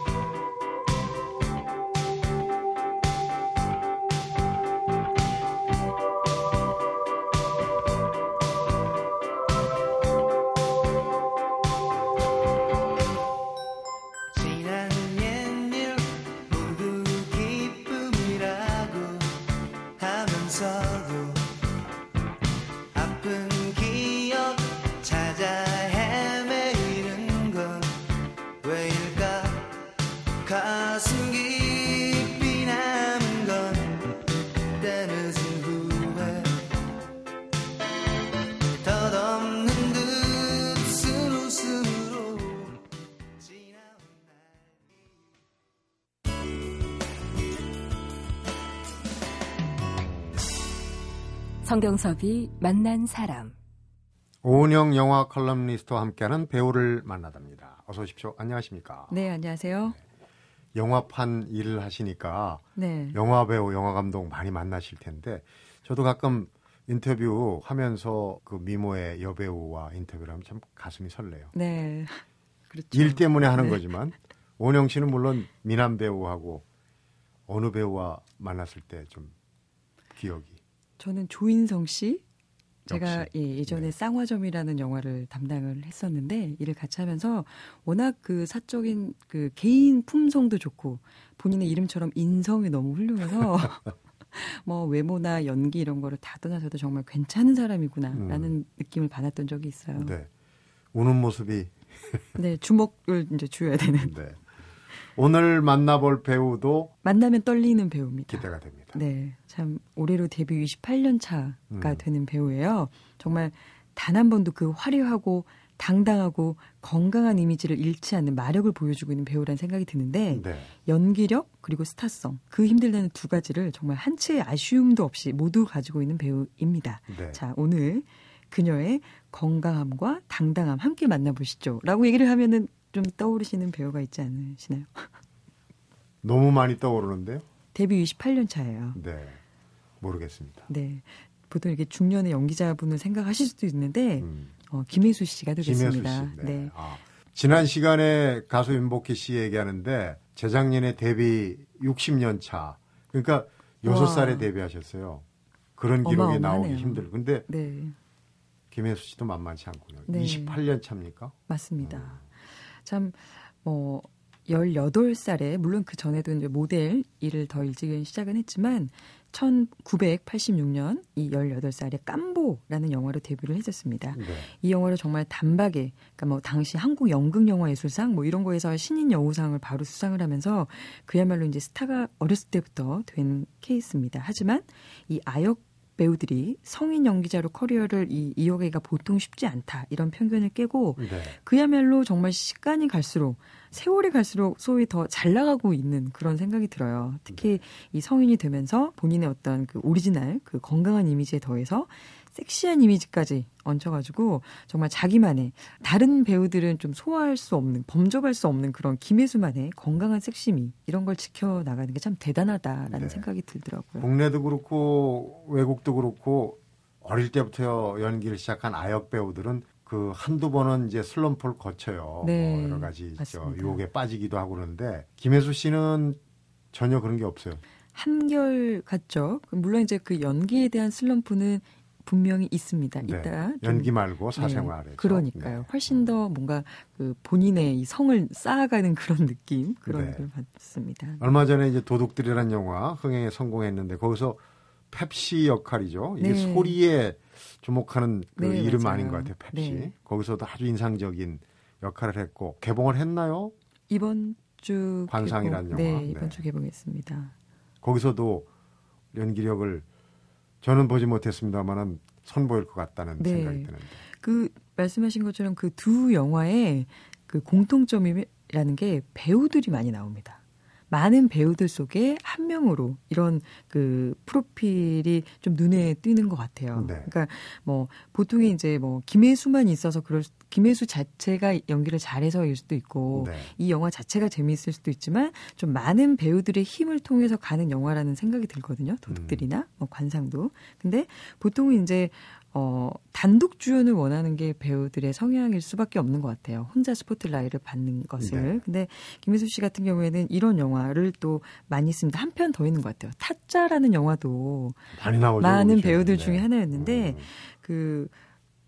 성경섭이 51.76 52.50
만난 52.58 53.04
사람. 53.04 53.52
오은영 54.42 54.96
영화 54.96 55.28
칼럼니스트와 55.28 56.00
함께하는 56.00 56.46
배우를 56.48 57.02
만납니다. 57.04 57.82
어서 57.84 58.00
오십시오. 58.00 58.34
안녕하십니까. 58.38 59.06
네, 59.12 59.28
안녕하세요. 59.28 59.92
영화판 60.74 61.48
일을 61.50 61.82
하시니까 61.82 62.60
네. 62.76 63.12
영화 63.14 63.46
배우, 63.46 63.74
영화 63.74 63.92
감독 63.92 64.26
많이 64.26 64.50
만나실 64.50 64.96
텐데 65.00 65.42
저도 65.82 66.02
가끔 66.02 66.46
인터뷰 66.88 67.60
하면서 67.62 68.40
그 68.44 68.54
미모의 68.54 69.20
여배우와 69.20 69.90
인터뷰를 69.92 70.32
하면 70.32 70.44
참 70.44 70.60
가슴이 70.74 71.10
설레요. 71.10 71.50
네. 71.54 72.06
그렇죠. 72.70 72.88
일 72.94 73.14
때문에 73.14 73.46
하는 73.46 73.64
네. 73.64 73.70
거지만 73.70 74.12
오은영 74.56 74.88
씨는 74.88 75.08
물론 75.08 75.46
미남 75.60 75.98
배우하고 75.98 76.64
어느 77.46 77.70
배우와 77.70 78.20
만났을 78.38 78.80
때 78.80 79.04
좀 79.10 79.30
기억이 80.16 80.55
저는 80.98 81.28
조인성 81.28 81.86
씨 81.86 82.20
제가 82.86 83.22
역시. 83.22 83.30
예, 83.34 83.56
예전에 83.58 83.86
네. 83.86 83.90
쌍화점이라는 83.90 84.78
영화를 84.78 85.26
담당을 85.26 85.84
했었는데 85.84 86.56
일을 86.58 86.74
같이 86.74 87.00
하면서 87.00 87.44
워낙 87.84 88.16
그 88.22 88.46
사적인 88.46 89.14
그 89.26 89.50
개인 89.54 90.02
품성도 90.04 90.58
좋고 90.58 91.00
본인의 91.38 91.68
이름처럼 91.68 92.12
인성이 92.14 92.70
너무 92.70 92.94
훌륭해서 92.94 93.56
뭐 94.64 94.84
외모나 94.84 95.46
연기 95.46 95.80
이런 95.80 96.00
거를 96.00 96.16
다 96.18 96.38
떠나서도 96.40 96.78
정말 96.78 97.02
괜찮은 97.06 97.54
사람이구나라는 97.54 98.64
느낌을 98.78 99.08
받았던 99.08 99.46
적이 99.48 99.68
있어요. 99.68 99.98
네. 99.98 100.02
음. 100.02 100.06
네. 100.06 100.28
우는 100.92 101.20
모습이 101.20 101.66
주목을 102.60 103.26
이제 103.32 103.46
주어야 103.46 103.76
되는 103.76 104.14
네. 104.14 104.28
오늘 105.16 105.62
만나볼 105.62 106.22
배우도 106.22 106.90
만나면 107.02 107.42
떨리는 107.42 107.88
배우입니다. 107.90 108.36
기대가 108.36 108.58
됩니다. 108.58 108.92
네, 108.96 109.36
참 109.46 109.78
올해로 109.94 110.28
데뷔 110.28 110.64
28년 110.64 111.20
차가 111.20 111.54
음. 111.70 111.80
되는 111.98 112.26
배우예요. 112.26 112.88
정말 113.18 113.50
단 113.94 114.16
한 114.16 114.28
번도 114.30 114.52
그 114.52 114.70
화려하고 114.70 115.44
당당하고 115.78 116.56
건강한 116.80 117.38
이미지를 117.38 117.78
잃지 117.78 118.16
않는 118.16 118.34
마력을 118.34 118.70
보여주고 118.72 119.12
있는 119.12 119.24
배우라는 119.24 119.56
생각이 119.56 119.84
드는데 119.84 120.40
네. 120.42 120.54
연기력 120.88 121.50
그리고 121.60 121.84
스타성 121.84 122.38
그 122.48 122.66
힘들다는 122.66 123.10
두 123.10 123.28
가지를 123.28 123.72
정말 123.72 123.96
한 123.96 124.16
채의 124.16 124.42
아쉬움도 124.42 125.04
없이 125.04 125.32
모두 125.32 125.66
가지고 125.66 126.02
있는 126.02 126.16
배우입니다. 126.18 127.00
네. 127.18 127.32
자, 127.32 127.52
오늘 127.56 128.02
그녀의 128.48 129.00
건강함과 129.32 130.20
당당함 130.28 130.78
함께 130.78 131.06
만나보시죠. 131.06 131.80
라고 131.82 132.06
얘기를 132.06 132.28
하면은 132.30 132.68
좀 132.96 133.04
떠오르시는 133.04 133.72
배우가 133.72 134.00
있지 134.00 134.22
않으시나요? 134.22 134.84
너무 136.22 136.50
많이 136.50 136.78
떠오르는데요. 136.78 137.42
데뷔 137.74 138.02
28년 138.02 138.48
차예요. 138.48 138.94
네. 138.96 139.22
모르겠습니다. 140.00 140.64
네. 140.68 141.02
보통 141.50 141.70
이렇게 141.70 141.84
중년의 141.84 142.32
연기자분을 142.32 142.96
생각하실 142.96 143.48
수도 143.48 143.66
있는데 143.66 144.20
음. 144.22 144.50
어, 144.70 144.82
김혜수 144.88 145.26
씨가 145.26 145.52
김혜수 145.52 145.72
되겠습니다. 145.78 146.24
씨. 146.24 146.36
네. 146.36 146.42
네. 146.44 146.70
아, 146.74 146.96
지난 147.34 147.66
시간에 147.66 148.40
가수 148.48 148.72
윤복희 148.72 149.14
씨 149.14 149.34
얘기하는데 149.34 150.16
재작년에 150.34 150.96
데뷔 150.96 151.58
60년 151.82 152.40
차. 152.40 152.78
그러니까 153.08 153.44
여섯 153.84 154.04
와. 154.04 154.06
살에 154.06 154.38
데뷔하셨어요. 154.38 155.22
그런 155.74 156.02
기록이 156.02 156.38
나오기 156.38 156.46
어마어마하네요. 156.46 156.78
힘들고. 156.78 157.10
근데 157.10 157.44
네. 157.48 157.92
김혜수 158.70 159.04
씨도 159.04 159.26
만만치 159.26 159.66
않군요. 159.68 160.00
네. 160.06 160.22
28년 160.22 160.82
차입니까? 160.82 161.30
맞습니다. 161.46 161.98
음. 161.98 162.25
참, 162.86 163.12
뭐, 163.62 164.00
18살에, 164.48 165.58
물론 165.58 165.84
그 165.84 165.96
전에도 165.96 166.32
이제 166.32 166.48
모델 166.48 167.02
일을 167.20 167.48
더 167.48 167.64
일찍 167.64 168.06
시작은 168.06 168.36
했지만, 168.36 168.88
1986년 169.32 171.02
이 171.14 171.30
18살에 171.30 171.98
깜보라는 172.04 172.92
영화로 172.92 173.20
데뷔를 173.20 173.56
했었습니다. 173.56 174.14
네. 174.16 174.24
이 174.62 174.70
영화를 174.70 174.96
정말 174.96 175.24
단박에, 175.26 175.92
그러니까 175.92 176.26
뭐 176.26 176.40
당시 176.40 176.78
한국 176.78 177.10
연극 177.10 177.46
영화 177.48 177.70
예술상 177.70 178.14
뭐 178.14 178.24
이런 178.24 178.44
거에서 178.44 178.76
신인 178.76 179.12
여우상을 179.12 179.58
바로 179.58 179.84
수상을 179.84 180.20
하면서 180.22 180.66
그야말로 181.04 181.44
이제 181.44 181.58
스타가 181.58 182.08
어렸을 182.18 182.48
때부터 182.50 183.02
된 183.04 183.44
케이스입니다. 183.60 184.20
하지만 184.22 184.62
이 185.08 185.20
아역 185.24 185.60
배우들이 185.96 186.56
성인 186.62 187.06
연기자로 187.06 187.48
커리어를 187.48 188.08
이, 188.10 188.32
이어가기가 188.36 188.80
보통 188.80 189.18
쉽지 189.18 189.46
않다 189.46 189.86
이런 189.90 190.10
편견을 190.10 190.50
깨고 190.50 190.96
네. 190.98 191.22
그야말로 191.44 192.04
정말 192.04 192.32
시간이 192.32 192.88
갈수록 192.88 193.36
세월이 193.70 194.10
갈수록 194.10 194.60
소위 194.60 194.86
더 194.86 195.06
잘 195.08 195.32
나가고 195.32 195.72
있는 195.72 196.10
그런 196.12 196.36
생각이 196.36 196.68
들어요. 196.68 197.14
특히 197.24 197.58
이 197.92 198.00
성인이 198.00 198.36
되면서 198.36 198.92
본인의 198.96 199.28
어떤 199.28 199.66
그 199.66 199.80
오리지널 199.82 200.40
그 200.44 200.58
건강한 200.60 201.08
이미지에 201.08 201.38
더해서 201.38 201.86
섹시한 202.36 202.82
이미지까지 202.82 203.46
얹혀가지고 203.64 204.42
정말 204.66 204.88
자기만의 204.88 205.52
다른 205.82 206.22
배우들은 206.24 206.78
좀 206.78 206.92
소화할 206.92 207.36
수 207.36 207.56
없는 207.56 207.84
범접할 207.86 208.34
수 208.34 208.46
없는 208.48 208.72
그런 208.72 208.96
김혜수만의 208.98 209.70
건강한 209.74 210.20
섹시미 210.20 210.72
이런 210.86 211.04
걸 211.04 211.16
지켜 211.16 211.62
나가는 211.64 211.92
게 211.92 211.98
참 212.06 212.14
대단하다라는 212.20 213.00
네. 213.00 213.08
생각이 213.08 213.42
들더라고요. 213.42 214.00
국내도 214.02 214.42
그렇고 214.42 215.44
외국도 215.48 215.94
그렇고 215.94 216.60
어릴 217.00 217.32
때부터 217.32 217.96
연기를 218.00 218.38
시작한 218.38 218.74
아역 218.74 219.10
배우들은 219.10 219.62
그 219.82 220.12
한두 220.14 220.50
번은 220.50 220.86
이제 220.88 221.02
슬럼프를 221.02 221.58
거쳐요. 221.58 222.24
네, 222.26 222.54
뭐 222.56 222.62
여러 222.64 222.80
가지 222.80 223.10
저 223.10 223.40
맞습니다. 223.40 223.62
유혹에 223.62 223.90
빠지기도 223.90 224.36
하고 224.38 224.54
그러는데 224.54 225.06
김혜수 225.16 225.52
씨는 225.52 226.16
전혀 226.72 227.00
그런 227.00 227.16
게 227.16 227.24
없어요. 227.24 227.54
한결 227.92 228.82
같죠. 228.84 229.40
물론 229.50 229.82
이제 229.82 229.98
그 229.98 230.20
연기에 230.20 230.68
대한 230.68 230.90
슬럼프는 230.90 231.60
분명히 232.06 232.48
있습니다. 232.50 233.02
네. 233.02 233.18
있다. 233.18 233.48
좀 233.48 233.58
연기 233.64 233.90
말고 233.90 234.30
네, 234.30 234.40
사생활에. 234.40 234.92
그러니까요. 234.96 235.66
훨씬 235.70 236.06
더 236.06 236.30
뭔가 236.30 236.64
그 236.96 237.14
본인의 237.22 237.78
이 237.78 237.84
성을 237.84 238.28
쌓아가는 238.30 238.94
그런 238.94 239.26
느낌 239.26 239.74
그런 239.74 240.06
네. 240.10 240.16
걸 240.16 240.30
받습니다. 240.30 241.16
얼마 241.20 241.44
전에 241.44 241.68
이제 241.68 241.82
도둑들이라는 241.82 242.52
영화 242.52 242.94
흥행에 242.94 243.28
성공했는데 243.28 243.96
거기서 243.96 244.38
펩시 244.90 245.48
역할이죠. 245.48 246.16
이게 246.18 246.32
네. 246.32 246.54
소리에 246.54 247.18
주목하는 247.60 248.22
그 248.36 248.44
네, 248.44 248.60
이름 248.60 248.82
맞아요. 248.82 248.94
아닌 248.94 249.08
것 249.10 249.18
같아요. 249.18 249.34
펩시. 249.38 249.72
네. 249.72 249.92
거기서도 250.04 250.46
아주 250.46 250.64
인상적인 250.64 251.40
역할을 251.82 252.16
했고 252.22 252.56
개봉을 252.60 252.96
했나요? 252.96 253.50
이번 253.88 254.36
주 254.58 255.06
관상이란 255.10 255.68
개봉, 255.70 255.84
영화. 255.86 256.00
네, 256.00 256.06
이번 256.06 256.22
네. 256.22 256.28
주 256.28 256.40
개봉했습니다. 256.42 257.32
거기서도 257.80 258.46
연기력을 259.16 259.82
저는 260.66 260.88
보지 260.88 261.06
못했습니다만은 261.06 262.00
선보일 262.24 262.64
것 262.66 262.74
같다는 262.74 263.18
네. 263.20 263.30
생각이 263.30 263.62
드는데. 263.62 263.86
그 264.20 264.48
말씀하신 264.76 265.22
것처럼 265.22 265.54
그 265.54 265.70
두 265.76 266.12
영화의 266.12 266.86
그 267.28 267.40
공통점이라는 267.40 268.74
게 268.76 269.00
배우들이 269.14 269.70
많이 269.70 269.92
나옵니다. 269.92 270.35
많은 270.88 271.28
배우들 271.28 271.68
속에 271.68 272.16
한 272.22 272.46
명으로 272.46 272.96
이런 273.08 273.40
그 273.68 274.14
프로필이 274.24 275.24
좀 275.40 275.54
눈에 275.56 275.94
띄는 275.94 276.28
것 276.28 276.36
같아요. 276.36 276.80
네. 276.86 276.94
그러니까 277.08 277.26
뭐 277.64 277.88
보통에 278.12 278.46
이제 278.48 278.78
뭐 278.78 279.02
김혜수만 279.06 279.68
있어서 279.68 280.00
그럴 280.00 280.22
수- 280.22 280.30
김혜수 280.50 280.86
자체가 280.86 281.58
연기를 281.68 281.98
잘해서일 281.98 282.54
수도 282.56 282.74
있고 282.76 283.24
네. 283.26 283.34
이 283.58 283.70
영화 283.70 283.90
자체가 283.90 284.28
재미있을 284.28 284.72
수도 284.72 284.90
있지만 284.90 285.32
좀 285.56 285.72
많은 285.72 286.16
배우들의 286.16 286.62
힘을 286.62 287.00
통해서 287.00 287.36
가는 287.36 287.70
영화라는 287.70 288.14
생각이 288.14 288.46
들거든요. 288.46 288.96
도둑들이나 289.00 289.66
뭐 289.78 289.88
관상도. 289.90 290.50
근데 290.78 291.06
보통은 291.40 291.82
이제 291.82 292.10
어 292.58 292.88
단독 293.12 293.58
주연을 293.58 293.92
원하는 293.92 294.34
게 294.34 294.54
배우들의 294.58 295.12
성향일 295.12 295.60
수밖에 295.60 295.98
없는 295.98 296.22
것 296.22 296.28
같아요. 296.28 296.70
혼자 296.74 296.94
스포트라이트를 296.94 297.60
받는 297.62 298.04
것을. 298.08 298.42
네. 298.54 298.60
근데 298.64 298.88
김혜수 299.20 299.46
씨 299.48 299.60
같은 299.60 299.84
경우에는 299.84 300.28
이런 300.30 300.58
영화를 300.58 301.12
또 301.20 301.42
많이 301.68 301.90
있습니다. 301.90 302.18
한 302.18 302.30
편 302.32 302.52
더 302.52 302.64
있는 302.64 302.80
것 302.80 302.88
같아요. 302.88 303.12
타짜라는 303.18 303.92
영화도 303.92 304.70
많이 305.04 305.18
나오죠. 305.18 305.42
많은 305.42 305.80
배우들 305.82 306.16
네. 306.16 306.24
중에 306.24 306.38
하나였는데 306.38 307.10
음. 307.10 307.22
그 307.60 308.08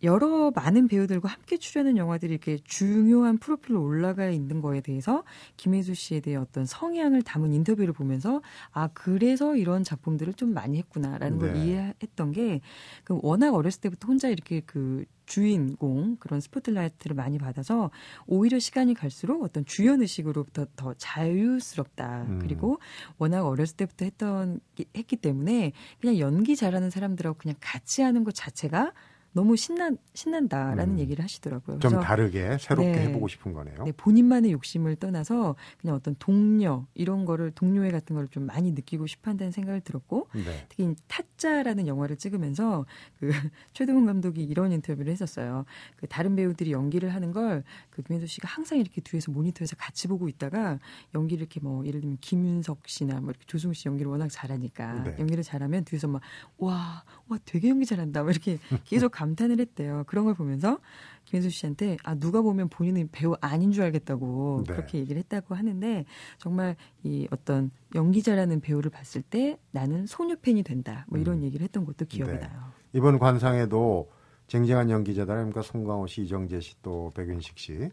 여러 0.02 0.50
많은 0.54 0.88
배우들과 0.88 1.28
함께 1.28 1.56
출연한 1.56 1.96
영화들이 1.96 2.32
이렇게 2.32 2.58
중요한 2.64 3.38
프로필로 3.38 3.82
올라가 3.82 4.28
있는 4.28 4.60
거에 4.60 4.80
대해서 4.80 5.24
김혜수 5.56 5.94
씨에 5.94 6.20
대해 6.20 6.36
어떤 6.36 6.66
성향을 6.66 7.22
담은 7.22 7.52
인터뷰를 7.52 7.92
보면서 7.92 8.40
아 8.70 8.88
그래서 8.94 9.56
이런 9.56 9.84
작품들을 9.84 10.34
좀 10.34 10.54
많이 10.54 10.78
했구나라는 10.78 11.38
걸 11.38 11.52
네. 11.54 11.64
이해했던 11.64 12.32
게 12.32 12.60
그 13.04 13.18
워낙 13.22 13.54
어렸을 13.54 13.80
때부터 13.80 14.08
혼자 14.08 14.28
이렇게 14.28 14.60
그 14.60 15.04
주인공 15.26 16.16
그런 16.16 16.40
스포트라이트를 16.40 17.14
많이 17.14 17.38
받아서 17.38 17.90
오히려 18.26 18.58
시간이 18.58 18.94
갈수록 18.94 19.42
어떤 19.42 19.64
주연 19.64 20.00
의식으로부터 20.00 20.66
더 20.76 20.94
자유스럽다. 20.94 22.26
음. 22.28 22.38
그리고 22.40 22.78
워낙 23.18 23.46
어렸을 23.46 23.76
때부터 23.76 24.04
했던 24.04 24.60
했기 24.96 25.16
때문에 25.16 25.72
그냥 26.00 26.18
연기 26.18 26.56
잘하는 26.56 26.90
사람들하고 26.90 27.38
그냥 27.38 27.56
같이 27.60 28.02
하는 28.02 28.24
것 28.24 28.34
자체가 28.34 28.92
너무 29.32 29.56
신나 29.56 29.90
신난다라는 30.14 30.94
음. 30.94 30.98
얘기를 30.98 31.22
하시더라고요. 31.22 31.78
좀 31.78 32.00
다르게 32.00 32.56
새롭게 32.58 32.92
네. 32.92 33.06
해보고 33.06 33.28
싶은 33.28 33.52
거네요. 33.52 33.84
네, 33.84 33.92
본인만의 33.92 34.52
욕심을 34.52 34.96
떠나서 34.96 35.54
그냥 35.80 35.96
어떤 35.96 36.16
동료 36.18 36.86
이런 36.94 37.24
거를 37.24 37.50
동료애 37.50 37.90
같은 37.90 38.16
걸 38.16 38.28
좀 38.30 38.44
많이 38.46 38.72
느끼고 38.72 39.06
싶어한다는 39.06 39.52
생각을 39.52 39.80
들었고 39.80 40.28
네. 40.34 40.66
특히 40.68 40.84
이 40.84 40.94
타짜라는 41.06 41.86
영화를 41.86 42.16
찍으면서 42.16 42.84
그 43.18 43.30
최동훈 43.72 44.04
감독이 44.06 44.42
이런 44.42 44.70
인터뷰를 44.72 45.10
했었어요. 45.12 45.64
그 45.96 46.06
다른 46.06 46.36
배우들이 46.36 46.72
연기를 46.72 47.14
하는 47.14 47.32
걸 47.32 47.62
그 47.90 48.02
김현수 48.02 48.26
씨가 48.28 48.46
항상 48.48 48.78
이렇게 48.78 49.00
뒤에서 49.00 49.32
모니터에서 49.32 49.74
같이 49.76 50.06
보고 50.06 50.28
있다가 50.28 50.78
연기를 51.14 51.42
이렇게 51.42 51.58
뭐 51.60 51.84
예를 51.84 52.00
들면 52.00 52.18
김윤석 52.20 52.82
씨나 52.86 53.20
뭐 53.20 53.30
이렇게 53.30 53.44
조승우 53.46 53.74
씨 53.74 53.88
연기를 53.88 54.10
워낙 54.10 54.28
잘하니까 54.30 55.02
네. 55.02 55.16
연기를 55.18 55.42
잘하면 55.42 55.84
뒤에서 55.84 56.06
막와와 56.06 57.38
되게 57.44 57.68
연기 57.70 57.86
잘한다 57.86 58.22
막 58.22 58.30
이렇게 58.30 58.58
계속 58.84 59.17
감탄을 59.18 59.58
했대요. 59.60 60.04
그런 60.06 60.24
걸 60.24 60.34
보면서 60.34 60.78
김현수 61.24 61.50
씨한테 61.50 61.96
아 62.04 62.14
누가 62.14 62.40
보면 62.40 62.68
본인은 62.68 63.08
배우 63.10 63.34
아닌 63.40 63.72
줄 63.72 63.82
알겠다고 63.82 64.64
네. 64.66 64.72
그렇게 64.72 64.98
얘기를 64.98 65.18
했다고 65.18 65.54
하는데 65.56 66.04
정말 66.38 66.76
이 67.02 67.26
어떤 67.32 67.70
연기 67.94 68.22
잘하는 68.22 68.60
배우를 68.60 68.90
봤을 68.90 69.22
때 69.22 69.58
나는 69.72 70.06
소녀 70.06 70.36
팬이 70.36 70.62
된다. 70.62 71.04
뭐 71.08 71.18
이런 71.18 71.38
음. 71.38 71.42
얘기를 71.42 71.64
했던 71.64 71.84
것도 71.84 72.06
기억이 72.06 72.32
네. 72.32 72.38
나요. 72.38 72.72
이번 72.92 73.18
관상에도 73.18 74.10
쟁쟁한 74.46 74.88
연기자들 74.88 75.34
그러니까 75.34 75.62
송강호 75.62 76.06
씨, 76.06 76.22
이정재 76.22 76.60
씨, 76.60 76.74
또 76.80 77.12
백윤식 77.14 77.58
씨, 77.58 77.90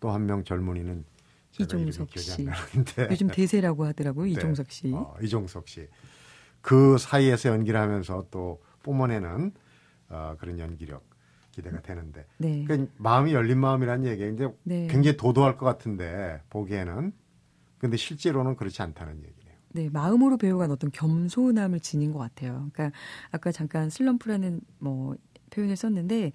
또 0.00 0.10
한 0.10 0.26
명 0.26 0.44
젊은이는 0.44 1.04
이종석 1.60 2.10
씨. 2.18 2.46
요즘 3.10 3.28
대세라고 3.28 3.84
하더라고요. 3.86 4.26
네. 4.26 4.32
이종석 4.32 4.70
씨. 4.70 4.92
어, 4.92 5.16
이종석 5.22 5.66
씨. 5.68 5.88
그 6.60 6.98
사이에서 6.98 7.48
연기를 7.48 7.80
하면서 7.80 8.26
또 8.30 8.60
뿜어내는 8.82 9.52
어, 10.08 10.36
그런 10.38 10.58
연기력 10.58 11.04
기대가 11.52 11.80
되는데 11.80 12.24
네. 12.38 12.64
그러니까 12.64 12.92
마음이 12.98 13.32
열린 13.32 13.58
마음이라는 13.58 14.06
얘기가 14.06 14.28
이제 14.30 14.48
네. 14.64 14.86
굉장히 14.88 15.16
도도할 15.16 15.56
것 15.56 15.66
같은데 15.66 16.40
보기에는 16.50 17.12
근데 17.78 17.96
실제로는 17.96 18.56
그렇지 18.56 18.82
않다는 18.82 19.16
얘기네요. 19.18 19.54
네, 19.70 19.88
마음으로 19.90 20.36
배우간 20.36 20.70
어떤 20.70 20.90
겸손함을 20.90 21.80
지닌 21.80 22.12
것 22.12 22.18
같아요. 22.18 22.68
그러니까 22.72 22.90
아까 23.30 23.52
잠깐 23.52 23.90
슬럼프라는 23.90 24.60
뭐 24.78 25.16
표현을 25.50 25.76
썼는데 25.76 26.32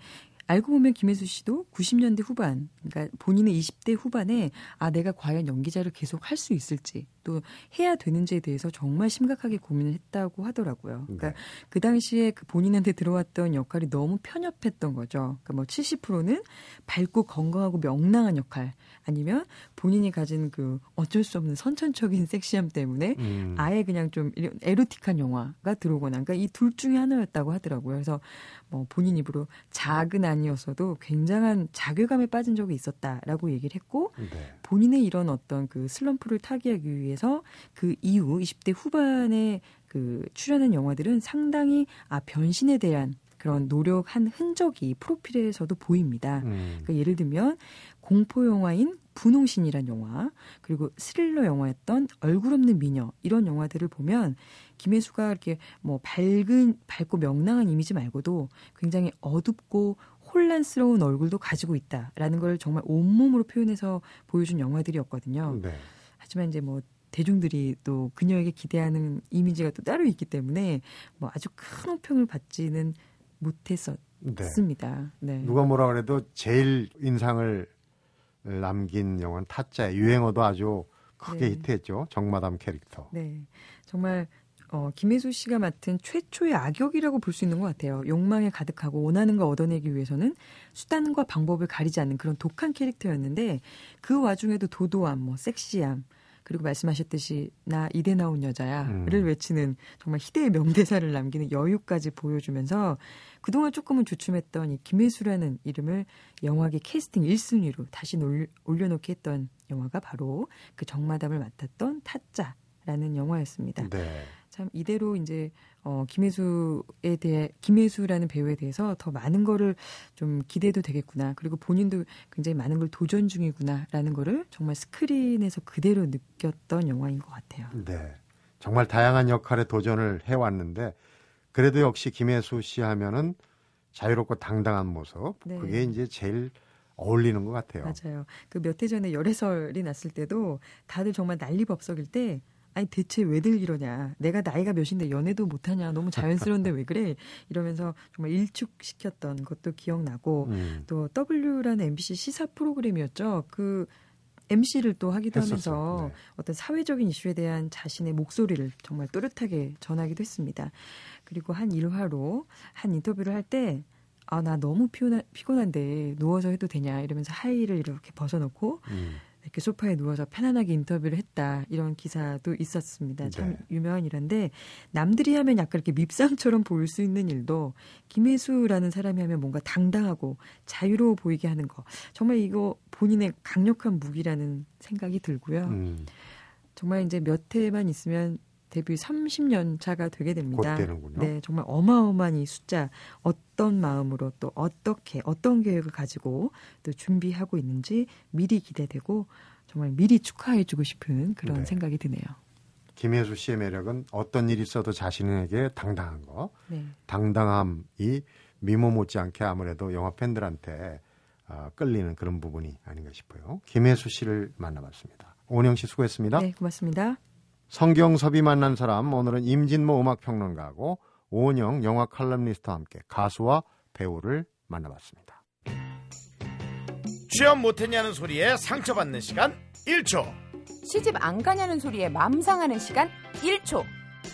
알고 0.47 0.71
보면 0.73 0.93
김혜수 0.93 1.25
씨도 1.25 1.67
90년대 1.71 2.21
후반, 2.23 2.69
그러니까 2.83 3.15
본인의 3.19 3.57
20대 3.59 3.97
후반에 3.97 4.51
아 4.77 4.89
내가 4.89 5.13
과연 5.13 5.47
연기자를 5.47 5.91
계속 5.91 6.29
할 6.29 6.37
수 6.37 6.53
있을지 6.53 7.07
또 7.23 7.41
해야 7.77 7.95
되는지에 7.95 8.39
대해서 8.39 8.69
정말 8.69 9.09
심각하게 9.09 9.57
고민을 9.57 9.93
했다고 9.93 10.45
하더라고요. 10.45 11.03
그러니까 11.05 11.29
네. 11.29 11.35
그 11.69 11.79
당시에 11.79 12.31
그 12.31 12.45
본인한테 12.45 12.93
들어왔던 12.93 13.55
역할이 13.55 13.89
너무 13.89 14.17
편협했던 14.23 14.93
거죠. 14.93 15.39
그러니까 15.43 15.53
뭐 15.53 15.65
70%는 15.65 16.43
밝고 16.85 17.23
건강하고 17.23 17.79
명랑한 17.79 18.37
역할 18.37 18.73
아니면 19.05 19.45
본인이 19.75 20.11
가진 20.11 20.49
그 20.49 20.79
어쩔 20.95 21.23
수 21.23 21.37
없는 21.37 21.55
선천적인 21.55 22.25
섹시함 22.25 22.69
때문에 22.69 23.15
음, 23.19 23.55
아예 23.57 23.83
그냥 23.83 24.11
좀 24.11 24.31
에로틱한 24.61 25.19
영화가 25.19 25.73
들어오거나 25.75 26.23
그러니까 26.23 26.33
이 26.35 26.47
둘 26.53 26.71
중에 26.71 26.95
하나였다고 26.97 27.51
하더라고요. 27.51 27.95
그래서 27.95 28.21
뭐 28.69 28.85
본인 28.87 29.17
입으로 29.17 29.47
작은 29.71 30.23
아니었어도 30.23 30.97
굉장한 31.01 31.67
자괴감에 31.73 32.27
빠진 32.27 32.55
적이 32.55 32.75
있었다라고 32.75 33.51
얘기를 33.51 33.75
했고 33.75 34.13
네. 34.17 34.53
본인의 34.61 35.03
이런 35.03 35.29
어떤 35.29 35.67
그 35.67 35.87
슬럼프를 35.87 36.39
타개하기 36.39 36.95
위해 36.95 37.12
서 37.15 37.43
그 37.73 37.95
이후 38.01 38.39
20대 38.39 38.73
후반에 38.75 39.61
그 39.87 40.25
출연한 40.33 40.73
영화들은 40.73 41.19
상당히 41.19 41.85
아 42.07 42.19
변신에 42.25 42.77
대한 42.77 43.15
그런 43.37 43.67
노력한 43.67 44.27
흔적이 44.27 44.95
프로필에서도 44.99 45.75
보입니다. 45.75 46.41
음, 46.45 46.79
그러니까 46.83 46.95
예를 46.95 47.15
들면 47.17 47.57
공포 47.99 48.45
영화인 48.47 48.97
분홍신이란 49.15 49.87
영화 49.89 50.31
그리고 50.61 50.89
스릴러 50.97 51.45
영화였던 51.45 52.07
얼굴 52.21 52.53
없는 52.53 52.79
미녀 52.79 53.11
이런 53.21 53.45
영화들을 53.45 53.87
보면 53.89 54.35
김혜수가 54.77 55.29
이렇게 55.29 55.57
뭐 55.81 55.99
밝은 56.01 56.79
밝고 56.87 57.17
명랑한 57.17 57.69
이미지 57.69 57.93
말고도 57.93 58.49
굉장히 58.77 59.11
어둡고 59.21 59.97
혼란스러운 60.33 61.03
얼굴도 61.03 61.37
가지고 61.37 61.75
있다라는 61.75 62.39
걸 62.39 62.57
정말 62.57 62.81
온몸으로 62.85 63.43
표현해서 63.43 64.01
보여준 64.25 64.59
영화들이었거든요. 64.59 65.59
네. 65.61 65.75
하지만 66.17 66.47
이제 66.49 66.61
뭐 66.61 66.81
대중들이 67.13 67.75
또 67.83 68.11
그녀에게 68.15 68.51
기대하는 68.51 69.21
이미지가 69.29 69.69
또 69.69 69.83
따로 69.83 70.03
있기 70.03 70.25
때문에 70.25 70.81
뭐 71.19 71.29
아주 71.33 71.47
큰 71.55 71.91
호평을 71.91 72.25
받지는 72.25 72.95
못했었습니다. 73.37 75.11
네. 75.19 75.37
네. 75.37 75.45
누가 75.45 75.63
뭐라 75.63 75.87
그래도 75.87 76.21
제일 76.33 76.89
인상을 77.01 77.67
남긴 78.43 79.21
영화는 79.21 79.45
타짜의 79.47 79.95
유행어도 79.95 80.43
아주 80.43 80.85
크게 81.17 81.39
네. 81.39 81.51
히트했죠. 81.51 82.07
정마담 82.09 82.57
캐릭터. 82.57 83.07
네. 83.13 83.41
정말 83.85 84.27
어, 84.69 84.89
김혜수 84.95 85.31
씨가 85.31 85.59
맡은 85.59 85.99
최초의 86.01 86.55
악역이라고 86.55 87.19
볼 87.19 87.31
수 87.31 87.45
있는 87.45 87.59
것 87.59 87.67
같아요. 87.67 88.01
욕망에 88.07 88.49
가득하고 88.49 89.03
원하는 89.03 89.37
걸 89.37 89.45
얻어내기 89.47 89.93
위해서는 89.93 90.33
수단과 90.73 91.25
방법을 91.25 91.67
가리지 91.67 91.99
않는 91.99 92.17
그런 92.17 92.35
독한 92.37 92.73
캐릭터였는데 92.73 93.61
그 94.01 94.19
와중에도 94.19 94.65
도도함, 94.65 95.19
뭐 95.19 95.37
섹시함, 95.37 96.03
그리고 96.43 96.63
말씀하셨듯이 96.63 97.51
나 97.63 97.87
이대 97.93 98.15
나온 98.15 98.43
여자야를 98.43 99.13
음. 99.21 99.25
외치는 99.25 99.75
정말 99.99 100.19
희대의 100.21 100.49
명대사를 100.51 101.11
남기는 101.11 101.51
여유까지 101.51 102.11
보여주면서 102.11 102.97
그동안 103.41 103.71
조금은 103.71 104.05
주춤했던 104.05 104.71
이 104.71 104.77
김혜수라는 104.83 105.59
이름을 105.63 106.05
영화계 106.43 106.79
캐스팅 106.83 107.23
1순위로 107.23 107.87
다시 107.91 108.17
놀- 108.17 108.47
올려놓게 108.65 109.13
했던 109.13 109.49
영화가 109.69 109.99
바로 109.99 110.47
그 110.75 110.85
정마담을 110.85 111.39
맡았던 111.39 112.01
타짜라는 112.03 113.15
영화였습니다. 113.15 113.87
네. 113.89 114.23
참 114.53 114.69
이대로 114.71 115.15
이제 115.15 115.49
어 115.83 116.05
김혜수에 116.07 117.15
대해 117.19 117.49
김혜수라는 117.61 118.27
배우에 118.27 118.53
대해서 118.53 118.95
더 118.99 119.09
많은 119.09 119.43
거를 119.45 119.75
좀 120.13 120.43
기대도 120.47 120.83
되겠구나. 120.83 121.33
그리고 121.35 121.55
본인도 121.55 122.03
굉장히 122.31 122.53
많은 122.53 122.77
걸 122.77 122.87
도전 122.89 123.27
중이구나라는 123.27 124.13
거를 124.13 124.45
정말 124.51 124.75
스크린에서 124.75 125.61
그대로 125.65 126.05
느꼈던 126.05 126.87
영화인 126.87 127.17
것 127.17 127.31
같아요. 127.31 127.67
네. 127.83 128.13
정말 128.59 128.87
다양한 128.87 129.27
역할에 129.29 129.63
도전을 129.63 130.21
해 130.29 130.35
왔는데 130.35 130.93
그래도 131.51 131.79
역시 131.79 132.11
김혜수 132.11 132.61
씨 132.61 132.81
하면은 132.81 133.33
자유롭고 133.91 134.35
당당한 134.35 134.85
모습 134.85 135.33
네. 135.45 135.57
그게 135.57 135.81
이제 135.81 136.05
제일 136.05 136.51
어울리는 136.95 137.43
것 137.43 137.49
같아요. 137.51 137.85
맞아요. 137.85 138.25
그 138.49 138.59
몇 138.59 138.83
해 138.83 138.87
전에 138.87 139.13
열애설이 139.13 139.81
났을 139.81 140.11
때도 140.11 140.59
다들 140.85 141.11
정말 141.11 141.37
난리법석일 141.39 142.05
때 142.05 142.39
아니 142.73 142.87
대체 142.87 143.23
왜들 143.23 143.61
이러냐 143.61 144.15
내가 144.17 144.41
나이가 144.41 144.73
몇인데 144.73 145.09
연애도 145.09 145.45
못하냐 145.45 145.91
너무 145.91 146.11
자연스러운데 146.11 146.69
왜 146.71 146.83
그래 146.83 147.15
이러면서 147.49 147.93
정말 148.15 148.31
일축시켰던 148.31 149.43
것도 149.43 149.73
기억나고 149.75 150.47
음, 150.49 150.83
또 150.87 151.07
W라는 151.13 151.85
MBC 151.85 152.15
시사 152.15 152.47
프로그램이었죠. 152.47 153.45
그 153.49 153.85
MC를 154.49 154.93
또 154.95 155.11
하기도 155.11 155.39
했었어요. 155.39 155.75
하면서 155.75 156.07
네. 156.07 156.13
어떤 156.35 156.53
사회적인 156.53 157.07
이슈에 157.07 157.33
대한 157.33 157.69
자신의 157.69 158.13
목소리를 158.13 158.71
정말 158.83 159.07
또렷하게 159.07 159.75
전하기도 159.79 160.21
했습니다. 160.21 160.71
그리고 161.23 161.53
한 161.53 161.71
일화로 161.71 162.45
한 162.73 162.93
인터뷰를 162.93 163.33
할 163.33 163.43
때 163.43 163.83
아, 164.25 164.41
나 164.41 164.57
너무 164.57 164.87
피곤하, 164.87 165.21
피곤한데 165.33 166.15
누워서 166.17 166.49
해도 166.49 166.67
되냐 166.67 167.01
이러면서 167.01 167.33
하의를 167.33 167.77
이렇게 167.77 168.11
벗어놓고 168.13 168.81
음. 168.89 169.15
이렇게 169.53 169.61
소파에 169.61 169.95
누워서 169.95 170.25
편안하게 170.25 170.73
인터뷰를 170.73 171.15
했다 171.15 171.63
이런 171.69 171.95
기사도 171.95 172.55
있었습니다. 172.59 173.29
참 173.29 173.51
네. 173.51 173.57
유명한 173.69 174.03
일인데 174.03 174.49
남들이 174.89 175.35
하면 175.35 175.59
약간 175.59 175.79
이렇게 175.79 175.91
밉상처럼 175.91 176.63
보일 176.63 176.87
수 176.87 177.03
있는 177.03 177.29
일도 177.29 177.73
김혜수라는 178.09 178.89
사람이 178.89 179.21
하면 179.21 179.39
뭔가 179.39 179.59
당당하고 179.59 180.37
자유로워 180.65 181.13
보이게 181.13 181.47
하는 181.47 181.67
거 181.67 181.83
정말 182.13 182.37
이거 182.37 182.75
본인의 182.89 183.33
강력한 183.43 183.99
무기라는 183.99 184.65
생각이 184.79 185.19
들고요. 185.19 185.65
음, 185.65 186.05
정말 186.73 187.03
이제 187.03 187.19
몇 187.19 187.43
해만 187.53 187.87
있으면 187.87 188.39
데뷔 188.73 188.95
30년 188.95 189.79
차가 189.79 190.09
되게 190.09 190.33
됩니다. 190.33 190.75
네, 191.15 191.39
정말 191.41 191.63
어마어마한 191.67 192.37
이 192.37 192.45
숫자 192.47 192.89
어떤 193.21 193.79
마음으로 193.79 194.31
또 194.39 194.51
어떻게 194.55 195.21
어떤 195.25 195.61
계획을 195.61 195.91
가지고 195.91 196.51
또 196.81 196.91
준비하고 196.91 197.59
있는지 197.59 198.07
미리 198.31 198.59
기대되고 198.59 199.27
정말 199.67 199.91
미리 199.91 200.19
축하해주고 200.19 200.81
싶은 200.81 201.35
그런 201.35 201.59
네. 201.59 201.65
생각이 201.65 201.99
드네요. 201.99 202.23
김혜수 202.95 203.35
씨의 203.35 203.59
매력은 203.59 204.05
어떤 204.11 204.49
일이 204.49 204.63
있어도 204.63 204.91
자신에게 204.91 205.69
당당한 205.75 206.25
거, 206.25 206.49
네, 206.67 206.83
당당함이 207.05 208.21
미모 208.59 208.89
못지않게 208.89 209.43
아무래도 209.43 209.93
영화 209.93 210.09
팬들한테 210.15 210.99
아, 211.47 211.69
끌리는 211.75 212.15
그런 212.15 212.41
부분이 212.41 212.75
아닌가 212.85 213.11
싶어요. 213.13 213.61
김혜수 213.67 214.09
씨를 214.09 214.51
만나봤습니다. 214.57 215.35
오은영 215.47 215.75
씨 215.75 215.85
수고했습니다. 215.85 216.39
네, 216.39 216.53
고맙습니다. 216.53 217.17
성경섭이 217.73 218.43
만난 218.43 218.75
사람 218.75 219.11
오늘은 219.11 219.45
임진모 219.45 219.99
음악평론가하고 219.99 220.99
오은영 221.31 221.83
영화 221.83 222.05
칼럼니스트와 222.05 222.75
함께 222.75 222.99
가수와 223.07 223.63
배우를 223.93 224.45
만나봤습니다. 224.67 225.43
취업 227.31 227.57
못했냐는 227.57 228.13
소리에 228.13 228.57
상처받는 228.57 229.21
시간 229.21 229.57
1초 229.87 230.23
시집 230.85 231.15
안 231.15 231.41
가냐는 231.41 231.79
소리에 231.79 232.09
맘상하는 232.09 232.77
시간 232.77 233.09
1초. 233.41 233.83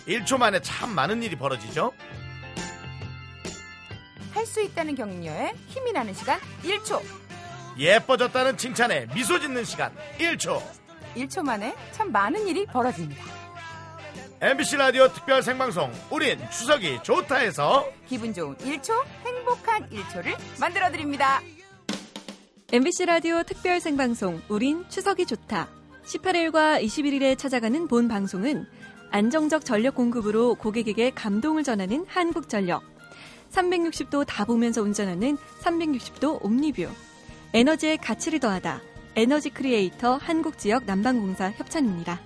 1초 0.06 0.38
만에 0.38 0.60
참 0.60 0.90
많은 0.90 1.24
일이 1.24 1.38
벌어지죠 1.38 1.94
할 4.34 4.46
수 4.46 4.62
있다는 4.62 4.96
격려에 4.96 5.54
힘이 5.68 5.94
나는 5.94 6.14
시간 6.14 6.42
1초. 6.64 7.02
예뻐졌다는 7.78 8.58
칭찬에 8.58 9.08
미소 9.14 9.40
짓는 9.40 9.64
시간 9.64 9.96
1초 10.18 10.60
1초 11.20 11.44
만에 11.44 11.76
참 11.92 12.12
많은 12.12 12.48
일이 12.48 12.66
벌어집니다. 12.66 13.24
MBC 14.42 14.78
라디오 14.78 15.12
특별 15.12 15.44
생방송 15.44 15.92
우린 16.10 16.40
추석이 16.50 17.04
좋다 17.04 17.38
해서 17.38 17.86
기분 18.08 18.34
좋은 18.34 18.56
1초, 18.56 18.94
행복한 19.26 19.90
1초를 19.90 20.38
만들어 20.60 20.90
드립니다. 20.92 21.42
MBC 22.72 23.06
라디오 23.06 23.44
특별 23.44 23.82
생방송 23.82 24.42
우린 24.48 24.88
추석이 24.88 25.26
좋다. 25.26 25.68
18일과 26.06 26.82
21일에 26.82 27.38
찾아가는 27.38 27.88
본 27.88 28.08
방송은 28.08 28.66
안정적 29.12 29.66
전력 29.66 29.96
공급으로 29.96 30.56
고객에게 30.56 31.12
감동을 31.12 31.64
전하는 31.64 32.06
한국전력. 32.08 32.84
360도 33.52 34.26
다 34.26 34.46
보면서 34.46 34.82
운전하는 34.82 35.38
360도 35.62 36.44
옴니뷰. 36.46 36.88
에너지의 37.54 37.98
가치를 37.98 38.40
더하다. 38.40 38.82
에너지 39.20 39.50
크리에이터 39.50 40.16
한국지역 40.16 40.86
난방공사 40.86 41.52
협찬입니다. 41.52 42.22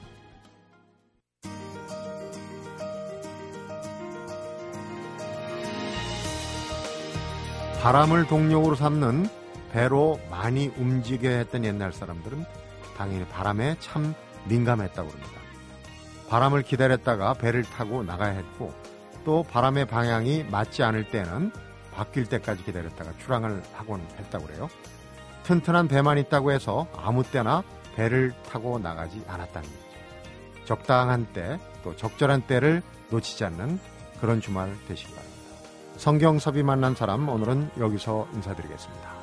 바람을 7.82 8.27
동력으로 8.27 8.75
삼는 8.75 9.27
배로 9.71 10.19
많이 10.29 10.67
움직여야 10.77 11.36
했던 11.39 11.65
옛날 11.65 11.91
사람들은 11.91 12.45
당연히 12.95 13.25
바람에 13.25 13.75
참 13.79 14.13
민감했다고 14.47 15.10
합니다. 15.10 15.32
바람을 16.29 16.62
기다렸다가 16.62 17.34
배를 17.34 17.63
타고 17.63 18.03
나가야 18.03 18.34
했고 18.34 18.71
또 19.25 19.41
바람의 19.41 19.88
방향이 19.88 20.43
맞지 20.43 20.84
않을 20.84 21.10
때는 21.10 21.51
바뀔 21.91 22.27
때까지 22.27 22.63
기다렸다가 22.63 23.13
출항을 23.17 23.63
하곤 23.73 23.99
했다고 24.19 24.45
그래요. 24.45 24.69
튼튼한 25.43 25.88
배만 25.88 26.17
있다고 26.17 26.51
해서 26.51 26.88
아무 26.97 27.23
때나 27.23 27.63
배를 27.95 28.34
타고 28.49 28.79
나가지 28.79 29.23
않았다는 29.27 29.67
거죠. 29.69 30.65
적당한 30.65 31.25
때 31.34 31.60
또 31.84 31.95
적절한 31.95 32.41
때를 32.47 32.82
놓치지 33.12 33.43
않는 33.45 33.79
그런 34.19 34.41
주말 34.41 34.73
되시기 34.88 35.13
바랍니다. 35.13 35.43
성경섭이 35.97 36.63
만난 36.63 36.95
사람 36.95 37.29
오늘은 37.29 37.71
여기서 37.77 38.27
인사드리겠습니다. 38.34 39.22